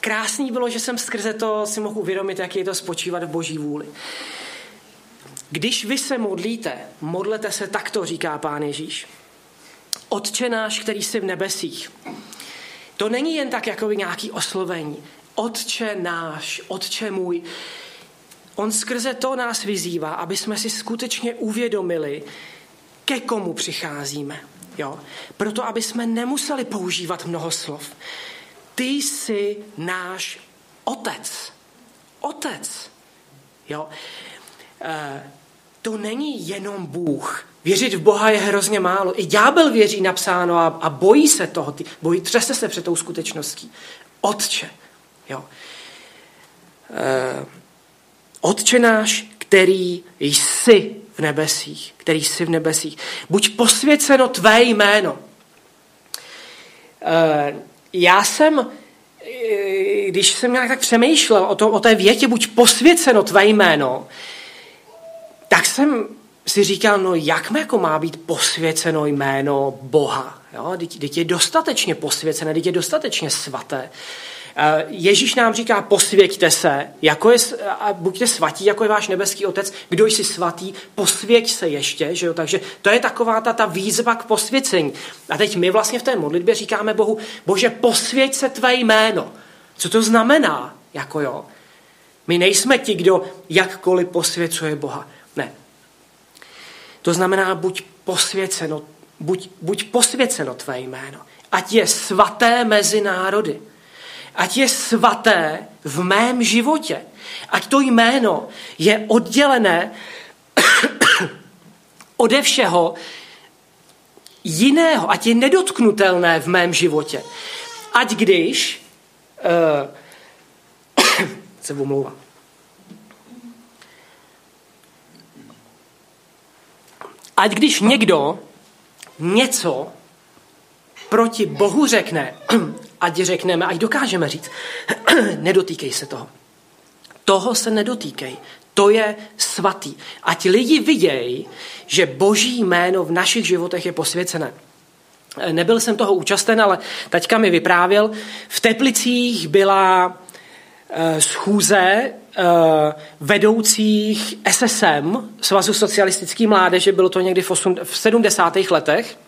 krásný 0.00 0.52
bylo, 0.52 0.68
že 0.68 0.80
jsem 0.80 0.98
skrze 0.98 1.34
to 1.34 1.66
si 1.66 1.80
mohl 1.80 2.00
uvědomit, 2.00 2.38
jak 2.38 2.56
je 2.56 2.64
to 2.64 2.74
spočívat 2.74 3.24
v 3.24 3.28
boží 3.28 3.58
vůli. 3.58 3.86
Když 5.50 5.84
vy 5.84 5.98
se 5.98 6.18
modlíte, 6.18 6.72
modlete 7.00 7.52
se 7.52 7.66
takto, 7.66 8.04
říká 8.04 8.38
pán 8.38 8.62
Ježíš. 8.62 9.06
Otče 10.08 10.48
náš, 10.48 10.80
který 10.80 11.02
jsi 11.02 11.20
v 11.20 11.24
nebesích. 11.24 11.92
To 12.96 13.08
není 13.08 13.34
jen 13.34 13.50
tak 13.50 13.66
jako 13.66 13.92
nějaký 13.92 14.30
oslovení. 14.30 15.04
Otče 15.34 15.96
náš, 16.00 16.62
Otče 16.68 17.10
můj. 17.10 17.42
On 18.54 18.72
skrze 18.72 19.14
to 19.14 19.36
nás 19.36 19.64
vyzývá, 19.64 20.14
aby 20.14 20.36
jsme 20.36 20.56
si 20.56 20.70
skutečně 20.70 21.34
uvědomili, 21.34 22.24
ke 23.04 23.20
komu 23.20 23.52
přicházíme. 23.54 24.40
Jo? 24.78 25.00
Proto, 25.36 25.64
aby 25.64 25.82
jsme 25.82 26.06
nemuseli 26.06 26.64
používat 26.64 27.26
mnoho 27.26 27.50
slov. 27.50 27.96
Ty 28.74 28.84
jsi 28.84 29.56
náš 29.76 30.40
otec. 30.84 31.52
Otec. 32.20 32.90
Jo? 33.68 33.88
E, 34.80 35.30
to 35.82 35.98
není 35.98 36.48
jenom 36.48 36.86
Bůh, 36.86 37.46
Věřit 37.66 37.94
v 37.94 38.00
Boha 38.00 38.30
je 38.30 38.38
hrozně 38.38 38.80
málo. 38.80 39.20
I 39.20 39.26
ďábel 39.26 39.72
věří 39.72 40.00
napsáno 40.00 40.58
a, 40.58 40.66
a 40.66 40.90
bojí 40.90 41.28
se 41.28 41.46
toho. 41.46 41.74
Bojí, 42.02 42.20
třese 42.20 42.54
se 42.54 42.68
před 42.68 42.84
tou 42.84 42.96
skutečností. 42.96 43.72
Otče. 44.20 44.70
Jo. 45.28 45.44
E, 46.90 47.46
Otče 48.40 48.78
náš, 48.78 49.26
který 49.38 50.04
jsi 50.20 50.96
v 51.14 51.18
nebesích, 51.18 51.94
který 51.96 52.24
jsi 52.24 52.44
v 52.44 52.50
nebesích. 52.50 52.98
Buď 53.30 53.56
posvěceno 53.56 54.28
tvé 54.28 54.62
jméno. 54.62 55.18
E, 57.02 57.56
já 57.92 58.24
jsem 58.24 58.70
když 60.06 60.32
jsem 60.32 60.52
nějak 60.52 60.68
tak 60.68 60.80
přemýšlel 60.80 61.44
o, 61.44 61.54
to, 61.54 61.68
o 61.68 61.80
té 61.80 61.94
větě, 61.94 62.28
buď 62.28 62.46
posvěceno 62.46 63.22
tvé 63.22 63.46
jméno, 63.46 64.08
tak 65.48 65.66
jsem 65.66 66.08
si 66.46 66.64
říkal, 66.64 66.98
no 66.98 67.14
jak 67.14 67.52
jako 67.58 67.78
má 67.78 67.98
být 67.98 68.16
posvěceno 68.26 69.06
jméno 69.06 69.78
Boha? 69.82 70.42
Jo? 70.52 70.74
Teď 70.78 71.16
je 71.16 71.24
dostatečně 71.24 71.94
posvěcené, 71.94 72.54
teď 72.54 72.66
je 72.66 72.72
dostatečně 72.72 73.30
svaté. 73.30 73.90
Eh, 74.58 74.84
Ježíš 74.88 75.34
nám 75.34 75.54
říká, 75.54 75.82
posvěďte 75.82 76.50
se, 76.50 76.86
jako 77.02 77.30
je, 77.30 77.38
a 77.80 77.92
buďte 77.92 78.26
svatí, 78.26 78.64
jako 78.64 78.84
je 78.84 78.88
váš 78.88 79.08
nebeský 79.08 79.46
otec, 79.46 79.72
kdo 79.88 80.06
jsi 80.06 80.24
svatý, 80.24 80.72
posvěť 80.94 81.50
se 81.50 81.68
ještě, 81.68 82.14
že 82.14 82.26
jo? 82.26 82.34
takže 82.34 82.60
to 82.82 82.90
je 82.90 82.98
taková 82.98 83.40
ta, 83.40 83.52
ta 83.52 83.66
výzva 83.66 84.14
k 84.14 84.24
posvěcení. 84.24 84.92
A 85.30 85.38
teď 85.38 85.56
my 85.56 85.70
vlastně 85.70 85.98
v 85.98 86.02
té 86.02 86.16
modlitbě 86.16 86.54
říkáme 86.54 86.94
Bohu, 86.94 87.18
bože, 87.46 87.70
posvěť 87.70 88.34
se 88.34 88.48
tvé 88.48 88.74
jméno. 88.74 89.32
Co 89.76 89.88
to 89.88 90.02
znamená? 90.02 90.76
Jako 90.94 91.20
jo? 91.20 91.44
My 92.26 92.38
nejsme 92.38 92.78
ti, 92.78 92.94
kdo 92.94 93.24
jakkoliv 93.48 94.08
posvěcuje 94.08 94.76
Boha. 94.76 95.08
To 97.06 97.14
znamená, 97.14 97.54
buď 97.54 97.82
posvěceno, 98.04 98.82
buď, 99.20 99.48
buď 99.62 99.84
posvěceno 99.84 100.54
tvé 100.54 100.80
jméno. 100.80 101.20
Ať 101.52 101.72
je 101.72 101.86
svaté 101.86 102.64
mezi 102.64 103.00
národy 103.00 103.60
ať 104.36 104.56
je 104.56 104.68
svaté 104.68 105.68
v 105.84 106.02
mém 106.02 106.42
životě. 106.42 107.02
Ať 107.48 107.66
to 107.66 107.80
jméno 107.80 108.48
je 108.78 109.04
oddělené 109.08 109.92
ode 112.16 112.42
všeho 112.42 112.94
jiného, 114.44 115.10
ať 115.10 115.26
je 115.26 115.34
nedotknutelné 115.34 116.40
v 116.40 116.46
mém 116.46 116.74
životě. 116.74 117.22
Ať 117.92 118.14
když 118.14 118.82
uh, 119.44 121.26
se 121.62 121.72
omlouvám. 121.72 122.25
Ať 127.36 127.52
když 127.52 127.80
někdo 127.80 128.38
něco 129.18 129.88
proti 131.08 131.46
Bohu 131.46 131.86
řekne, 131.86 132.34
ať 133.00 133.16
řekneme, 133.16 133.66
ať 133.66 133.76
dokážeme 133.76 134.28
říct, 134.28 134.50
nedotýkej 135.38 135.92
se 135.92 136.06
toho. 136.06 136.28
Toho 137.24 137.54
se 137.54 137.70
nedotýkej. 137.70 138.36
To 138.74 138.90
je 138.90 139.16
svatý. 139.36 139.94
Ať 140.22 140.44
lidi 140.44 140.80
vidějí, 140.80 141.46
že 141.86 142.06
boží 142.06 142.60
jméno 142.60 143.04
v 143.04 143.12
našich 143.12 143.46
životech 143.46 143.86
je 143.86 143.92
posvěcené. 143.92 144.54
Nebyl 145.52 145.80
jsem 145.80 145.96
toho 145.96 146.14
účasten, 146.14 146.60
ale 146.60 146.78
taťka 147.10 147.38
mi 147.38 147.50
vyprávěl. 147.50 148.10
V 148.48 148.60
Teplicích 148.60 149.48
byla 149.48 150.18
eh, 150.90 151.20
schůze 151.20 152.12
vedoucích 153.20 154.34
SSM, 154.50 155.16
Svazu 155.40 155.72
socialistické 155.72 156.46
mládeže, 156.46 156.92
bylo 156.92 157.08
to 157.08 157.20
někdy 157.20 157.42
v, 157.42 157.52
70. 157.84 158.56
letech. 158.70 159.18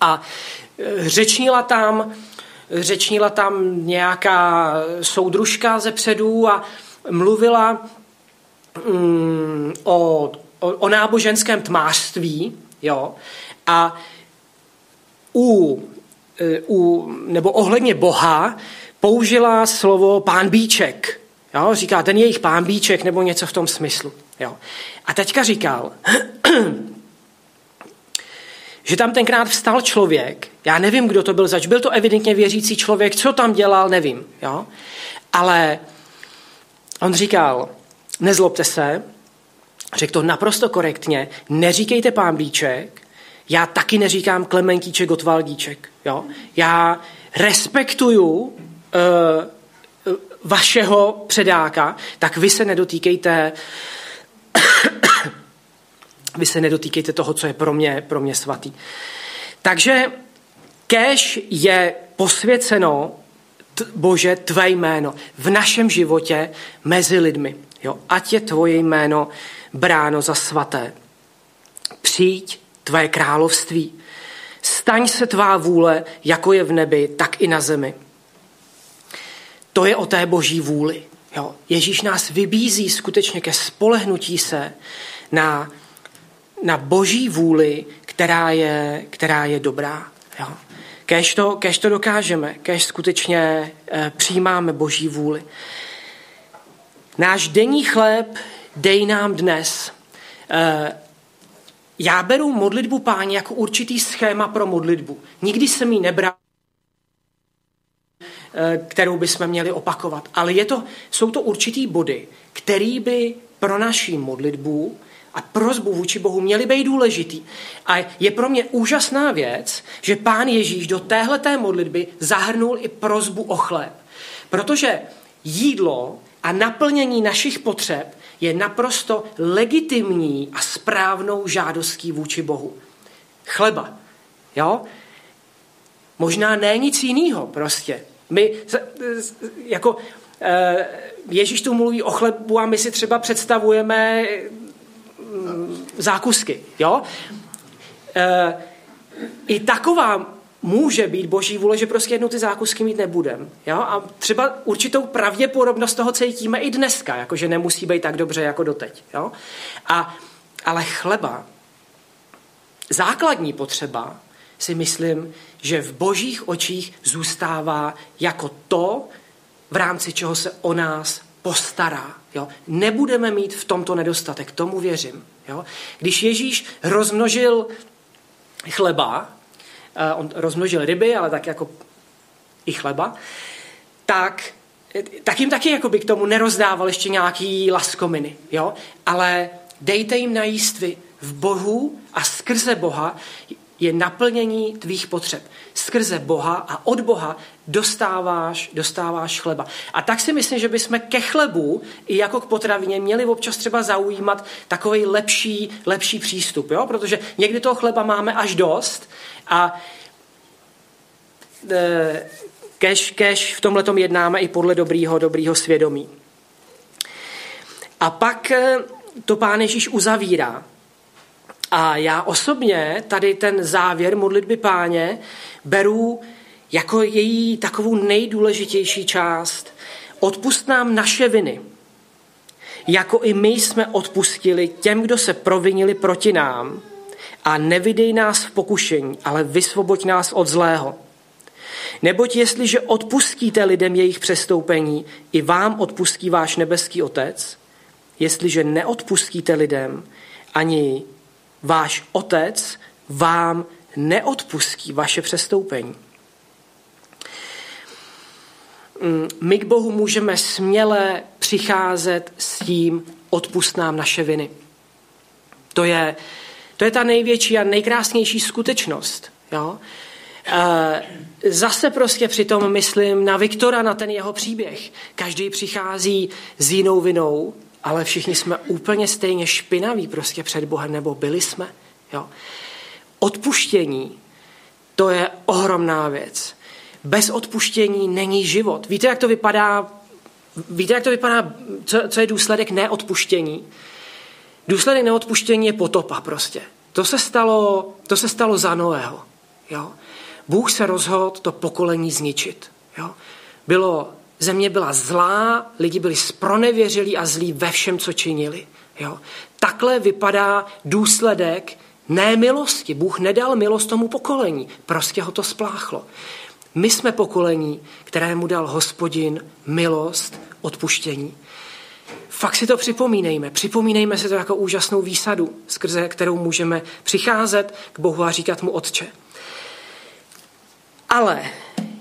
A 0.00 0.22
eh, 0.78 1.08
řečnila 1.08 1.62
tam 1.62 2.12
řečnila 2.70 3.30
tam 3.30 3.86
nějaká 3.86 4.74
soudružka 5.02 5.78
ze 5.78 5.92
předů 5.92 6.48
a 6.48 6.64
mluvila 7.10 7.86
mm, 8.92 9.72
o, 9.84 10.32
o, 10.60 10.68
o 10.68 10.88
náboženském 10.88 11.62
tmářství, 11.62 12.56
jo, 12.82 13.14
a 13.66 13.96
u, 15.34 15.82
e, 16.40 16.60
u, 16.60 17.08
nebo 17.26 17.52
ohledně 17.52 17.94
Boha 17.94 18.56
použila 19.00 19.66
slovo 19.66 20.20
pán 20.20 20.48
Bíček. 20.48 21.20
Jo? 21.54 21.74
Říká, 21.74 22.02
ten 22.02 22.16
jejich 22.16 22.38
pán 22.38 22.64
Bíček 22.64 23.04
nebo 23.04 23.22
něco 23.22 23.46
v 23.46 23.52
tom 23.52 23.66
smyslu. 23.66 24.12
Jo? 24.40 24.56
A 25.04 25.14
teďka 25.14 25.42
říkal, 25.42 25.92
že 28.82 28.96
tam 28.96 29.12
tenkrát 29.12 29.48
vstal 29.48 29.80
člověk, 29.80 30.48
já 30.64 30.78
nevím, 30.78 31.08
kdo 31.08 31.22
to 31.22 31.34
byl 31.34 31.48
zač, 31.48 31.66
byl 31.66 31.80
to 31.80 31.90
evidentně 31.90 32.34
věřící 32.34 32.76
člověk, 32.76 33.16
co 33.16 33.32
tam 33.32 33.52
dělal, 33.52 33.88
nevím, 33.88 34.26
jo? 34.42 34.66
ale 35.32 35.78
on 37.00 37.14
říkal, 37.14 37.68
nezlobte 38.20 38.64
se, 38.64 39.02
řekl 39.96 40.12
to 40.12 40.22
naprosto 40.22 40.68
korektně, 40.68 41.28
neříkejte 41.48 42.10
pámbíček, 42.10 43.02
já 43.48 43.66
taky 43.66 43.98
neříkám 43.98 44.44
Klementíček, 44.44 45.08
Gotvaldíček. 45.08 45.88
Jo? 46.04 46.24
Já 46.56 47.00
respektuju 47.36 48.24
uh, 48.24 48.52
vašeho 50.48 51.24
předáka, 51.28 51.96
tak 52.18 52.36
vy 52.36 52.50
se 52.50 52.64
nedotýkejte 52.64 53.52
vy 56.38 56.46
se 56.46 56.60
nedotýkejte 56.60 57.12
toho, 57.12 57.34
co 57.34 57.46
je 57.46 57.52
pro 57.52 57.72
mě, 57.72 58.04
pro 58.08 58.20
mě 58.20 58.34
svatý. 58.34 58.72
Takže 59.62 60.04
kež 60.86 61.40
je 61.50 61.94
posvěceno 62.16 63.16
t, 63.74 63.84
Bože, 63.94 64.36
tvé 64.36 64.70
jméno 64.70 65.14
v 65.38 65.50
našem 65.50 65.90
životě 65.90 66.50
mezi 66.84 67.18
lidmi. 67.18 67.56
Jo? 67.82 67.98
Ať 68.08 68.32
je 68.32 68.40
tvoje 68.40 68.76
jméno 68.76 69.28
bráno 69.72 70.22
za 70.22 70.34
svaté. 70.34 70.92
Přijď 72.02 72.60
tvé 72.84 73.08
království. 73.08 73.92
Staň 74.62 75.08
se 75.08 75.26
tvá 75.26 75.56
vůle, 75.56 76.04
jako 76.24 76.52
je 76.52 76.64
v 76.64 76.72
nebi, 76.72 77.08
tak 77.08 77.40
i 77.40 77.46
na 77.48 77.60
zemi. 77.60 77.94
To 79.78 79.84
je 79.84 79.96
o 79.96 80.06
té 80.06 80.26
boží 80.26 80.60
vůli. 80.60 81.02
Jo? 81.36 81.54
Ježíš 81.68 82.02
nás 82.02 82.30
vybízí 82.30 82.90
skutečně 82.90 83.40
ke 83.40 83.52
spolehnutí 83.52 84.38
se 84.38 84.72
na 85.32 85.70
na 86.62 86.76
boží 86.76 87.28
vůli, 87.28 87.86
která 88.00 88.50
je, 88.50 89.06
která 89.10 89.44
je 89.44 89.60
dobrá. 89.60 90.08
Jo. 90.40 90.46
Kež 91.06 91.34
to, 91.34 91.56
kež 91.56 91.78
to 91.78 91.88
dokážeme, 91.88 92.54
kež 92.54 92.84
skutečně 92.84 93.72
eh, 93.92 94.12
přijímáme 94.16 94.72
boží 94.72 95.08
vůli. 95.08 95.44
Náš 97.18 97.48
denní 97.48 97.84
chléb 97.84 98.36
dej 98.76 99.06
nám 99.06 99.34
dnes. 99.34 99.92
Eh, 100.50 100.96
já 101.98 102.22
beru 102.22 102.52
modlitbu 102.52 102.98
páně 102.98 103.36
jako 103.36 103.54
určitý 103.54 104.00
schéma 104.00 104.48
pro 104.48 104.66
modlitbu. 104.66 105.18
Nikdy 105.42 105.68
jsem 105.68 105.92
ji 105.92 106.00
nebral 106.00 106.32
kterou 108.88 109.18
bychom 109.18 109.46
měli 109.46 109.72
opakovat. 109.72 110.28
Ale 110.34 110.52
je 110.52 110.64
to, 110.64 110.82
jsou 111.10 111.30
to 111.30 111.40
určitý 111.40 111.86
body, 111.86 112.28
který 112.52 113.00
by 113.00 113.34
pro 113.58 113.78
naší 113.78 114.18
modlitbu 114.18 114.96
a 115.34 115.40
prozbu 115.40 115.92
vůči 115.92 116.18
Bohu 116.18 116.40
měly 116.40 116.66
být 116.66 116.84
důležitý. 116.84 117.42
A 117.86 117.96
je 118.20 118.30
pro 118.30 118.48
mě 118.48 118.64
úžasná 118.64 119.32
věc, 119.32 119.84
že 120.02 120.16
pán 120.16 120.48
Ježíš 120.48 120.86
do 120.86 120.98
téhleté 120.98 121.58
modlitby 121.58 122.06
zahrnul 122.18 122.78
i 122.80 122.88
prozbu 122.88 123.42
o 123.42 123.56
chléb. 123.56 123.92
Protože 124.50 125.00
jídlo 125.44 126.18
a 126.42 126.52
naplnění 126.52 127.22
našich 127.22 127.58
potřeb 127.58 128.18
je 128.40 128.54
naprosto 128.54 129.24
legitimní 129.38 130.48
a 130.52 130.60
správnou 130.60 131.48
žádostí 131.48 132.12
vůči 132.12 132.42
Bohu. 132.42 132.74
Chleba. 133.46 133.90
Jo? 134.56 134.82
Možná 136.18 136.56
ne 136.56 136.78
nic 136.78 137.02
jiného 137.02 137.46
prostě. 137.46 138.04
My 138.30 138.52
jako 139.64 139.96
eh, 140.40 140.86
Ježíš 141.30 141.62
tu 141.62 141.74
mluví 141.74 142.02
o 142.02 142.10
chlebu 142.10 142.58
a 142.58 142.66
my 142.66 142.78
si 142.78 142.90
třeba 142.90 143.18
představujeme 143.18 144.26
Mm, 145.32 145.86
zákusky. 145.98 146.60
Jo? 146.78 147.02
E, 148.16 148.54
I 149.46 149.60
taková 149.60 150.34
může 150.62 151.06
být 151.06 151.26
boží 151.26 151.58
vůle, 151.58 151.76
že 151.76 151.86
prostě 151.86 152.14
jednou 152.14 152.28
ty 152.28 152.38
zákusky 152.38 152.84
mít 152.84 152.96
nebudem. 152.96 153.50
Jo? 153.66 153.76
A 153.76 154.04
třeba 154.18 154.54
určitou 154.64 155.02
pravděpodobnost 155.06 155.94
toho 155.94 156.12
cítíme 156.12 156.58
i 156.58 156.70
dneska, 156.70 157.16
jakože 157.16 157.48
nemusí 157.48 157.86
být 157.86 158.02
tak 158.02 158.16
dobře 158.16 158.42
jako 158.42 158.64
doteď. 158.64 159.04
Jo? 159.14 159.32
A, 159.86 160.16
ale 160.64 160.84
chleba, 160.84 161.46
základní 162.90 163.52
potřeba, 163.52 164.20
si 164.58 164.74
myslím, 164.74 165.34
že 165.62 165.82
v 165.82 165.92
božích 165.92 166.48
očích 166.48 166.92
zůstává 167.04 167.94
jako 168.20 168.50
to, 168.68 169.08
v 169.70 169.76
rámci 169.76 170.12
čeho 170.12 170.34
se 170.34 170.52
o 170.60 170.74
nás 170.74 171.20
postará. 171.42 172.14
Jo? 172.34 172.48
Nebudeme 172.66 173.30
mít 173.30 173.54
v 173.54 173.64
tomto 173.64 173.94
nedostatek, 173.94 174.50
tomu 174.50 174.80
věřím. 174.80 175.24
Jo? 175.48 175.64
Když 175.98 176.22
Ježíš 176.22 176.64
rozmnožil 176.82 177.66
chleba, 178.70 179.30
eh, 179.94 180.14
on 180.14 180.30
rozmnožil 180.34 180.84
ryby, 180.84 181.16
ale 181.16 181.30
tak 181.30 181.46
jako 181.46 181.70
i 182.66 182.72
chleba, 182.72 183.14
tak, 184.06 184.52
tak 185.24 185.40
jim 185.40 185.50
taky 185.50 185.70
jako 185.70 185.88
by 185.88 185.98
k 185.98 186.04
tomu 186.04 186.26
nerozdával 186.26 186.86
ještě 186.86 187.08
nějaký 187.08 187.70
laskominy. 187.70 188.36
Jo? 188.52 188.74
Ale 189.06 189.50
dejte 189.80 190.16
jim 190.16 190.34
najíst 190.34 190.78
vy 190.78 190.96
v 191.20 191.32
Bohu 191.32 192.00
a 192.14 192.24
skrze 192.24 192.74
Boha 192.74 193.16
je 193.80 193.92
naplnění 193.92 194.76
tvých 194.76 195.06
potřeb. 195.06 195.42
Skrze 195.74 196.18
Boha 196.18 196.54
a 196.54 196.86
od 196.86 197.00
Boha 197.00 197.36
dostáváš, 197.66 198.70
dostáváš 198.72 199.40
chleba. 199.40 199.66
A 199.94 200.02
tak 200.02 200.20
si 200.20 200.32
myslím, 200.32 200.58
že 200.58 200.68
bychom 200.68 201.00
ke 201.00 201.20
chlebu 201.20 201.82
i 202.06 202.16
jako 202.16 202.40
k 202.40 202.46
potravině 202.46 203.00
měli 203.00 203.24
občas 203.24 203.56
třeba 203.56 203.82
zaujímat 203.82 204.44
takový 204.68 205.06
lepší, 205.06 205.70
lepší 205.86 206.18
přístup, 206.18 206.70
jo? 206.70 206.86
protože 206.86 207.18
někdy 207.38 207.60
toho 207.60 207.74
chleba 207.74 208.02
máme 208.02 208.32
až 208.32 208.54
dost 208.54 209.10
a 209.46 209.80
e, 211.70 212.30
kež, 212.78 213.10
kež 213.10 213.54
v 213.54 213.60
tomhle 213.60 213.84
jednáme 213.96 214.40
i 214.40 214.48
podle 214.48 214.74
dobrýho, 214.74 215.18
dobrýho 215.18 215.54
svědomí. 215.54 216.08
A 218.00 218.10
pak 218.10 218.50
e, 218.50 218.78
to 219.24 219.36
pán 219.36 219.60
Ježíš 219.60 219.88
uzavírá. 219.88 220.64
A 221.70 221.96
já 221.96 222.22
osobně 222.22 223.04
tady 223.08 223.34
ten 223.34 223.64
závěr 223.64 224.16
modlitby 224.16 224.56
páně 224.56 225.18
beru 225.64 226.20
jako 226.72 227.02
její 227.02 227.56
takovou 227.56 227.94
nejdůležitější 227.94 229.06
část. 229.06 229.74
Odpust 230.20 230.68
nám 230.68 230.94
naše 230.94 231.28
viny, 231.28 231.60
jako 232.86 233.18
i 233.18 233.34
my 233.34 233.48
jsme 233.48 233.86
odpustili 233.86 234.68
těm, 234.68 235.02
kdo 235.02 235.18
se 235.18 235.34
provinili 235.34 235.94
proti 235.94 236.32
nám 236.32 236.80
a 237.44 237.58
nevydej 237.58 238.12
nás 238.12 238.44
v 238.44 238.50
pokušení, 238.50 239.18
ale 239.24 239.44
vysvoboď 239.44 240.04
nás 240.04 240.32
od 240.32 240.46
zlého. 240.46 240.94
Neboť 242.02 242.36
jestliže 242.36 242.80
odpustíte 242.80 243.64
lidem 243.64 243.94
jejich 243.94 244.18
přestoupení, 244.18 245.04
i 245.32 245.42
vám 245.42 245.80
odpustí 245.80 246.30
váš 246.30 246.56
nebeský 246.56 247.02
Otec. 247.02 247.58
Jestliže 248.18 248.64
neodpustíte 248.64 249.54
lidem, 249.54 250.04
ani 250.54 251.02
váš 251.62 252.04
Otec 252.12 252.78
vám 253.08 253.66
neodpustí 253.96 254.92
vaše 254.92 255.22
přestoupení. 255.22 255.94
Mm, 259.02 259.28
my 259.40 259.58
k 259.58 259.64
Bohu 259.64 259.90
můžeme 259.90 260.36
směle 260.36 261.22
přicházet 261.38 262.32
s 262.38 262.58
tím, 262.58 263.02
odpust 263.30 263.76
nám 263.76 263.96
naše 263.96 264.22
viny. 264.22 264.50
To 265.72 265.84
je, 265.84 266.16
to 266.76 266.84
je 266.84 266.90
ta 266.90 267.02
největší 267.02 267.58
a 267.58 267.64
nejkrásnější 267.64 268.40
skutečnost. 268.40 269.32
Jo? 269.52 269.78
E, 270.46 271.02
zase 271.50 271.90
prostě 271.90 272.28
přitom 272.28 272.72
myslím 272.72 273.24
na 273.24 273.36
Viktora, 273.36 273.82
na 273.82 273.94
ten 273.94 274.10
jeho 274.10 274.32
příběh. 274.32 274.90
Každý 275.14 275.50
přichází 275.50 276.30
s 276.58 276.72
jinou 276.72 277.00
vinou, 277.00 277.54
ale 277.84 278.04
všichni 278.04 278.34
jsme 278.34 278.56
úplně 278.56 279.08
stejně 279.08 279.46
špinaví 279.46 280.08
prostě 280.08 280.42
před 280.42 280.64
Bohem, 280.64 280.92
nebo 280.92 281.14
byli 281.14 281.40
jsme. 281.40 281.74
Jo? 282.12 282.28
Odpuštění, 283.18 284.18
to 284.96 285.08
je 285.08 285.30
ohromná 285.46 286.08
věc. 286.08 286.54
Bez 287.04 287.30
odpuštění 287.30 288.08
není 288.08 288.46
život. 288.46 288.88
Víte, 288.88 289.06
jak 289.06 289.18
to 289.18 289.28
vypadá? 289.28 289.92
Víte, 290.70 290.94
jak 290.94 291.02
to 291.02 291.10
vypadá, 291.10 291.52
co, 291.84 292.00
co 292.08 292.20
je 292.20 292.26
důsledek 292.26 292.70
neodpuštění? 292.70 293.66
Důsledek 294.68 295.04
neodpuštění 295.04 295.66
je 295.66 295.72
potopa 295.72 296.20
prostě. 296.20 296.62
To 296.92 297.04
se 297.04 297.18
stalo, 297.18 297.92
to 298.06 298.16
se 298.16 298.28
stalo 298.28 298.58
za 298.58 298.74
Noého. 298.74 299.22
Jo? 299.70 299.92
Bůh 300.48 300.70
se 300.70 300.86
rozhodl 300.86 301.30
to 301.30 301.52
pokolení 301.52 302.10
zničit. 302.10 302.70
Jo? 302.98 303.10
Bylo, 303.66 304.12
země 304.38 304.70
byla 304.70 304.92
zlá, 304.92 305.66
lidi 305.78 305.98
byli 305.98 306.16
spronevěřilí 306.16 307.16
a 307.16 307.26
zlí 307.26 307.52
ve 307.52 307.70
všem, 307.70 307.98
co 307.98 308.12
činili. 308.12 308.66
Jo? 309.00 309.18
Takhle 309.60 309.98
vypadá 309.98 310.66
důsledek 310.84 311.78
ne 312.08 312.36
milosti. 312.36 312.94
Bůh 312.94 313.18
nedal 313.18 313.56
milost 313.56 313.88
tomu 313.88 314.08
pokolení, 314.08 314.68
prostě 314.86 315.22
ho 315.22 315.32
to 315.32 315.42
spláchlo. 315.42 316.06
My 316.74 316.90
jsme 316.90 317.12
pokolení, 317.12 317.80
kterému 318.04 318.46
dal 318.46 318.66
hospodin 318.66 319.44
milost, 319.66 320.40
odpuštění. 320.60 321.36
Fakt 322.28 322.56
si 322.56 322.66
to 322.66 322.76
připomínejme. 322.76 323.50
Připomínejme 323.50 324.18
si 324.18 324.28
to 324.28 324.34
jako 324.34 324.54
úžasnou 324.54 325.02
výsadu, 325.02 325.56
skrze 325.66 326.08
kterou 326.08 326.36
můžeme 326.36 326.82
přicházet 327.02 327.74
k 327.92 328.00
Bohu 328.00 328.22
a 328.22 328.30
říkat 328.30 328.62
mu 328.62 328.70
Otče. 328.70 329.06
Ale 331.08 331.50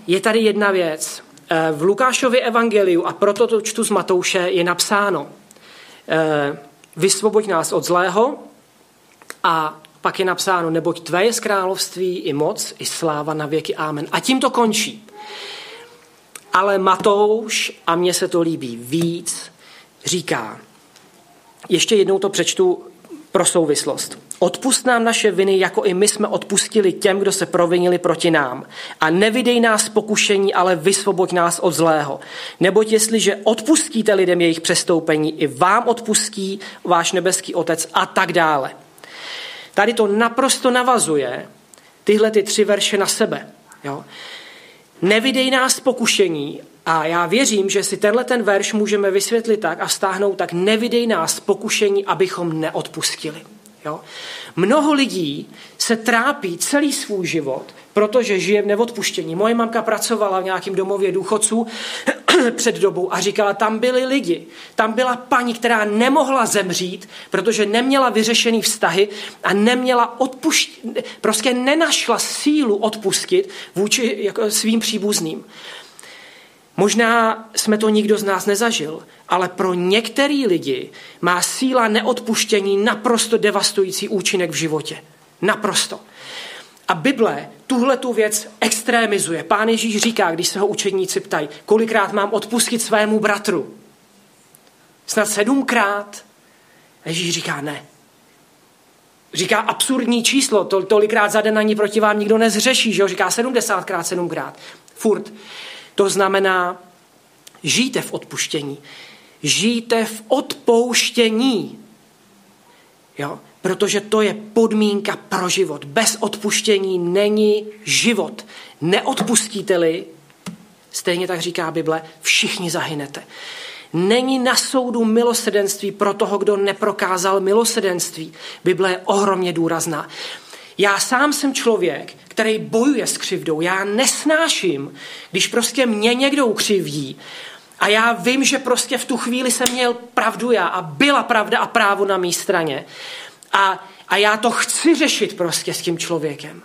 je 0.08 0.22
tady 0.22 0.40
jedna 0.40 0.72
věc. 0.72 1.27
Eh, 1.50 1.72
v 1.72 1.82
Lukášově 1.82 2.42
evangeliu, 2.42 3.06
a 3.06 3.14
proto 3.14 3.48
to 3.48 3.62
čtu 3.62 3.84
z 3.84 3.90
Matouše, 3.90 4.40
je 4.40 4.64
napsáno 4.64 5.28
eh, 6.08 6.60
Vysvoboď 6.96 7.48
nás 7.48 7.72
od 7.72 7.84
zlého 7.84 8.40
a 9.44 9.80
pak 10.02 10.20
je 10.20 10.26
napsáno, 10.26 10.70
neboť 10.70 11.00
tvé 11.00 11.26
je 11.26 11.34
království 11.34 12.18
i 12.18 12.34
moc, 12.34 12.74
i 12.80 12.86
sláva 12.86 13.34
na 13.34 13.46
věky. 13.46 13.76
Amen. 13.76 14.08
A 14.12 14.20
tím 14.20 14.40
to 14.40 14.50
končí. 14.50 15.08
Ale 16.54 16.78
Matouš, 16.78 17.82
a 17.88 17.96
mně 17.96 18.14
se 18.14 18.28
to 18.28 18.42
líbí 18.42 18.76
víc, 18.76 19.52
říká, 20.06 20.60
ještě 21.70 21.96
jednou 21.96 22.20
to 22.20 22.30
přečtu 22.30 22.86
pro 23.38 23.46
souvislost. 23.46 24.20
Odpust 24.40 24.86
nám 24.86 25.04
naše 25.04 25.32
viny, 25.32 25.60
jako 25.60 25.84
i 25.84 25.94
my 25.94 26.08
jsme 26.08 26.28
odpustili 26.28 26.94
těm, 26.94 27.20
kdo 27.20 27.32
se 27.32 27.46
provinili 27.46 27.98
proti 27.98 28.32
nám. 28.32 28.66
A 29.02 29.10
nevydej 29.10 29.60
nás 29.60 29.90
pokušení, 29.90 30.54
ale 30.54 30.76
vysvoboď 30.76 31.32
nás 31.32 31.60
od 31.60 31.72
zlého. 31.72 32.20
Neboť 32.60 32.92
jestliže 32.92 33.36
odpustíte 33.44 34.14
lidem 34.14 34.42
jejich 34.42 34.62
přestoupení, 34.62 35.42
i 35.42 35.48
vám 35.48 35.88
odpustí 35.88 36.60
váš 36.84 37.12
nebeský 37.12 37.56
otec 37.56 37.90
a 37.94 38.06
tak 38.06 38.34
dále. 38.34 38.72
Tady 39.74 39.94
to 39.94 40.08
naprosto 40.08 40.72
navazuje 40.72 41.46
tyhle 42.04 42.32
ty 42.32 42.44
tři 42.44 42.66
verše 42.66 42.98
na 42.98 43.06
sebe. 43.06 43.48
Jo? 43.84 44.06
Nevidej 45.02 45.52
nás 45.52 45.80
pokušení 45.80 46.62
a 46.88 47.06
já 47.06 47.26
věřím, 47.26 47.70
že 47.70 47.84
si 47.84 47.98
tenhle 47.98 48.24
ten 48.24 48.44
verš 48.44 48.74
můžeme 48.74 49.12
vysvětlit 49.12 49.58
tak 49.58 49.82
a 49.82 49.86
vztáhnout 49.86 50.38
tak, 50.38 50.54
nevidej 50.54 51.08
nás 51.08 51.40
pokušení, 51.40 52.06
abychom 52.06 52.60
neodpustili. 52.60 53.42
Jo? 53.86 54.00
Mnoho 54.56 54.94
lidí 54.94 55.50
se 55.78 55.96
trápí 55.96 56.58
celý 56.58 56.94
svůj 56.94 57.28
život, 57.28 57.64
protože 57.94 58.40
žije 58.40 58.62
v 58.62 58.66
neodpuštění. 58.66 59.36
Moje 59.36 59.56
mamka 59.56 59.82
pracovala 59.82 60.40
v 60.40 60.44
nějakém 60.44 60.76
domově 60.76 61.12
důchodců 61.12 61.68
před 62.56 62.76
dobou 62.76 63.14
a 63.14 63.20
říkala, 63.20 63.54
tam 63.54 63.80
byli 63.80 64.06
lidi. 64.06 64.46
Tam 64.76 64.94
byla 64.94 65.16
paní, 65.16 65.54
která 65.54 65.86
nemohla 65.86 66.46
zemřít, 66.46 67.10
protože 67.30 67.66
neměla 67.66 68.10
vyřešený 68.10 68.62
vztahy 68.62 69.10
a 69.44 69.54
neměla 69.54 70.20
odpušť... 70.20 70.80
prostě 71.22 71.54
nenašla 71.54 72.20
sílu 72.20 72.76
odpustit 72.76 73.50
vůči 73.76 74.16
jako 74.20 74.52
svým 74.52 74.80
příbuzným. 74.80 75.44
Možná 76.78 77.50
jsme 77.56 77.78
to 77.78 77.90
nikdo 77.90 78.18
z 78.18 78.24
nás 78.24 78.46
nezažil, 78.46 79.08
ale 79.30 79.50
pro 79.50 79.74
některý 79.74 80.48
lidi 80.48 80.92
má 81.22 81.42
síla 81.42 81.88
neodpuštění 81.88 82.78
naprosto 82.78 83.38
devastující 83.38 84.10
účinek 84.10 84.52
v 84.52 84.56
životě. 84.56 85.04
Naprosto. 85.42 86.00
A 86.88 86.96
Bible 86.96 87.50
tuhle 87.68 87.98
tu 87.98 88.14
věc 88.14 88.48
extrémizuje. 88.62 89.44
Pán 89.44 89.70
Ježíš 89.70 89.98
říká, 89.98 90.32
když 90.32 90.48
se 90.48 90.60
ho 90.60 90.68
učedníci 90.68 91.20
ptají, 91.20 91.50
kolikrát 91.66 92.14
mám 92.14 92.34
odpustit 92.34 92.82
svému 92.82 93.20
bratru? 93.20 93.76
Snad 95.08 95.26
sedmkrát? 95.26 96.26
Ježíš 97.06 97.34
říká 97.34 97.62
ne. 97.62 97.86
Říká 99.34 99.60
absurdní 99.60 100.24
číslo, 100.24 100.66
to, 100.66 100.86
tolikrát 100.86 101.32
za 101.32 101.42
den 101.42 101.58
ani 101.58 101.76
proti 101.76 102.00
vám 102.00 102.20
nikdo 102.20 102.38
nezřeší, 102.38 102.94
že 102.94 103.02
jo? 103.02 103.08
Říká 103.08 103.32
sedmdesátkrát, 103.32 104.08
sedmkrát. 104.08 104.58
Furt. 104.96 105.34
To 105.98 106.10
znamená, 106.10 106.78
žijte 107.64 108.02
v 108.02 108.14
odpuštění. 108.14 108.78
Žijte 109.44 110.06
v 110.06 110.24
odpouštění. 110.28 111.80
Jo? 113.18 113.40
Protože 113.62 114.02
to 114.02 114.22
je 114.22 114.34
podmínka 114.54 115.16
pro 115.16 115.50
život. 115.50 115.86
Bez 115.86 116.18
odpuštění 116.20 117.00
není 117.00 117.66
život. 117.84 118.46
Neodpustíte-li, 118.82 120.06
stejně 120.92 121.28
tak 121.28 121.42
říká 121.42 121.72
Bible, 121.72 122.02
všichni 122.22 122.70
zahynete. 122.70 123.24
Není 123.94 124.40
na 124.40 124.56
soudu 124.56 125.06
milosedenství 125.06 125.92
pro 125.92 126.14
toho, 126.14 126.38
kdo 126.38 126.58
neprokázal 126.58 127.40
milosedenství. 127.40 128.34
Bible 128.64 128.92
je 128.92 129.02
ohromně 129.06 129.54
důrazná. 129.54 130.08
Já 130.78 131.00
sám 131.00 131.34
jsem 131.34 131.54
člověk, 131.54 132.14
který 132.28 132.60
bojuje 132.60 133.08
s 133.08 133.18
křivdou. 133.18 133.62
Já 133.62 133.84
nesnáším, 133.84 134.94
když 135.32 135.48
prostě 135.48 135.86
mě 135.86 136.14
někdo 136.14 136.46
ukřivdí 136.46 137.20
a 137.80 137.88
já 137.88 138.14
vím, 138.14 138.44
že 138.44 138.60
prostě 138.60 138.98
v 138.98 139.06
tu 139.06 139.18
chvíli 139.18 139.52
jsem 139.52 139.72
měl 139.72 139.94
pravdu 139.94 140.52
já 140.52 140.68
a 140.68 140.82
byla 140.82 141.24
pravda 141.24 141.60
a 141.60 141.68
právo 141.68 142.06
na 142.06 142.18
mé 142.18 142.32
straně. 142.32 142.86
A, 143.52 143.88
a 144.08 144.18
já 144.18 144.38
to 144.38 144.52
chci 144.52 144.96
řešit 144.96 145.38
prostě 145.38 145.74
s 145.74 145.82
tím 145.82 145.98
člověkem. 145.98 146.62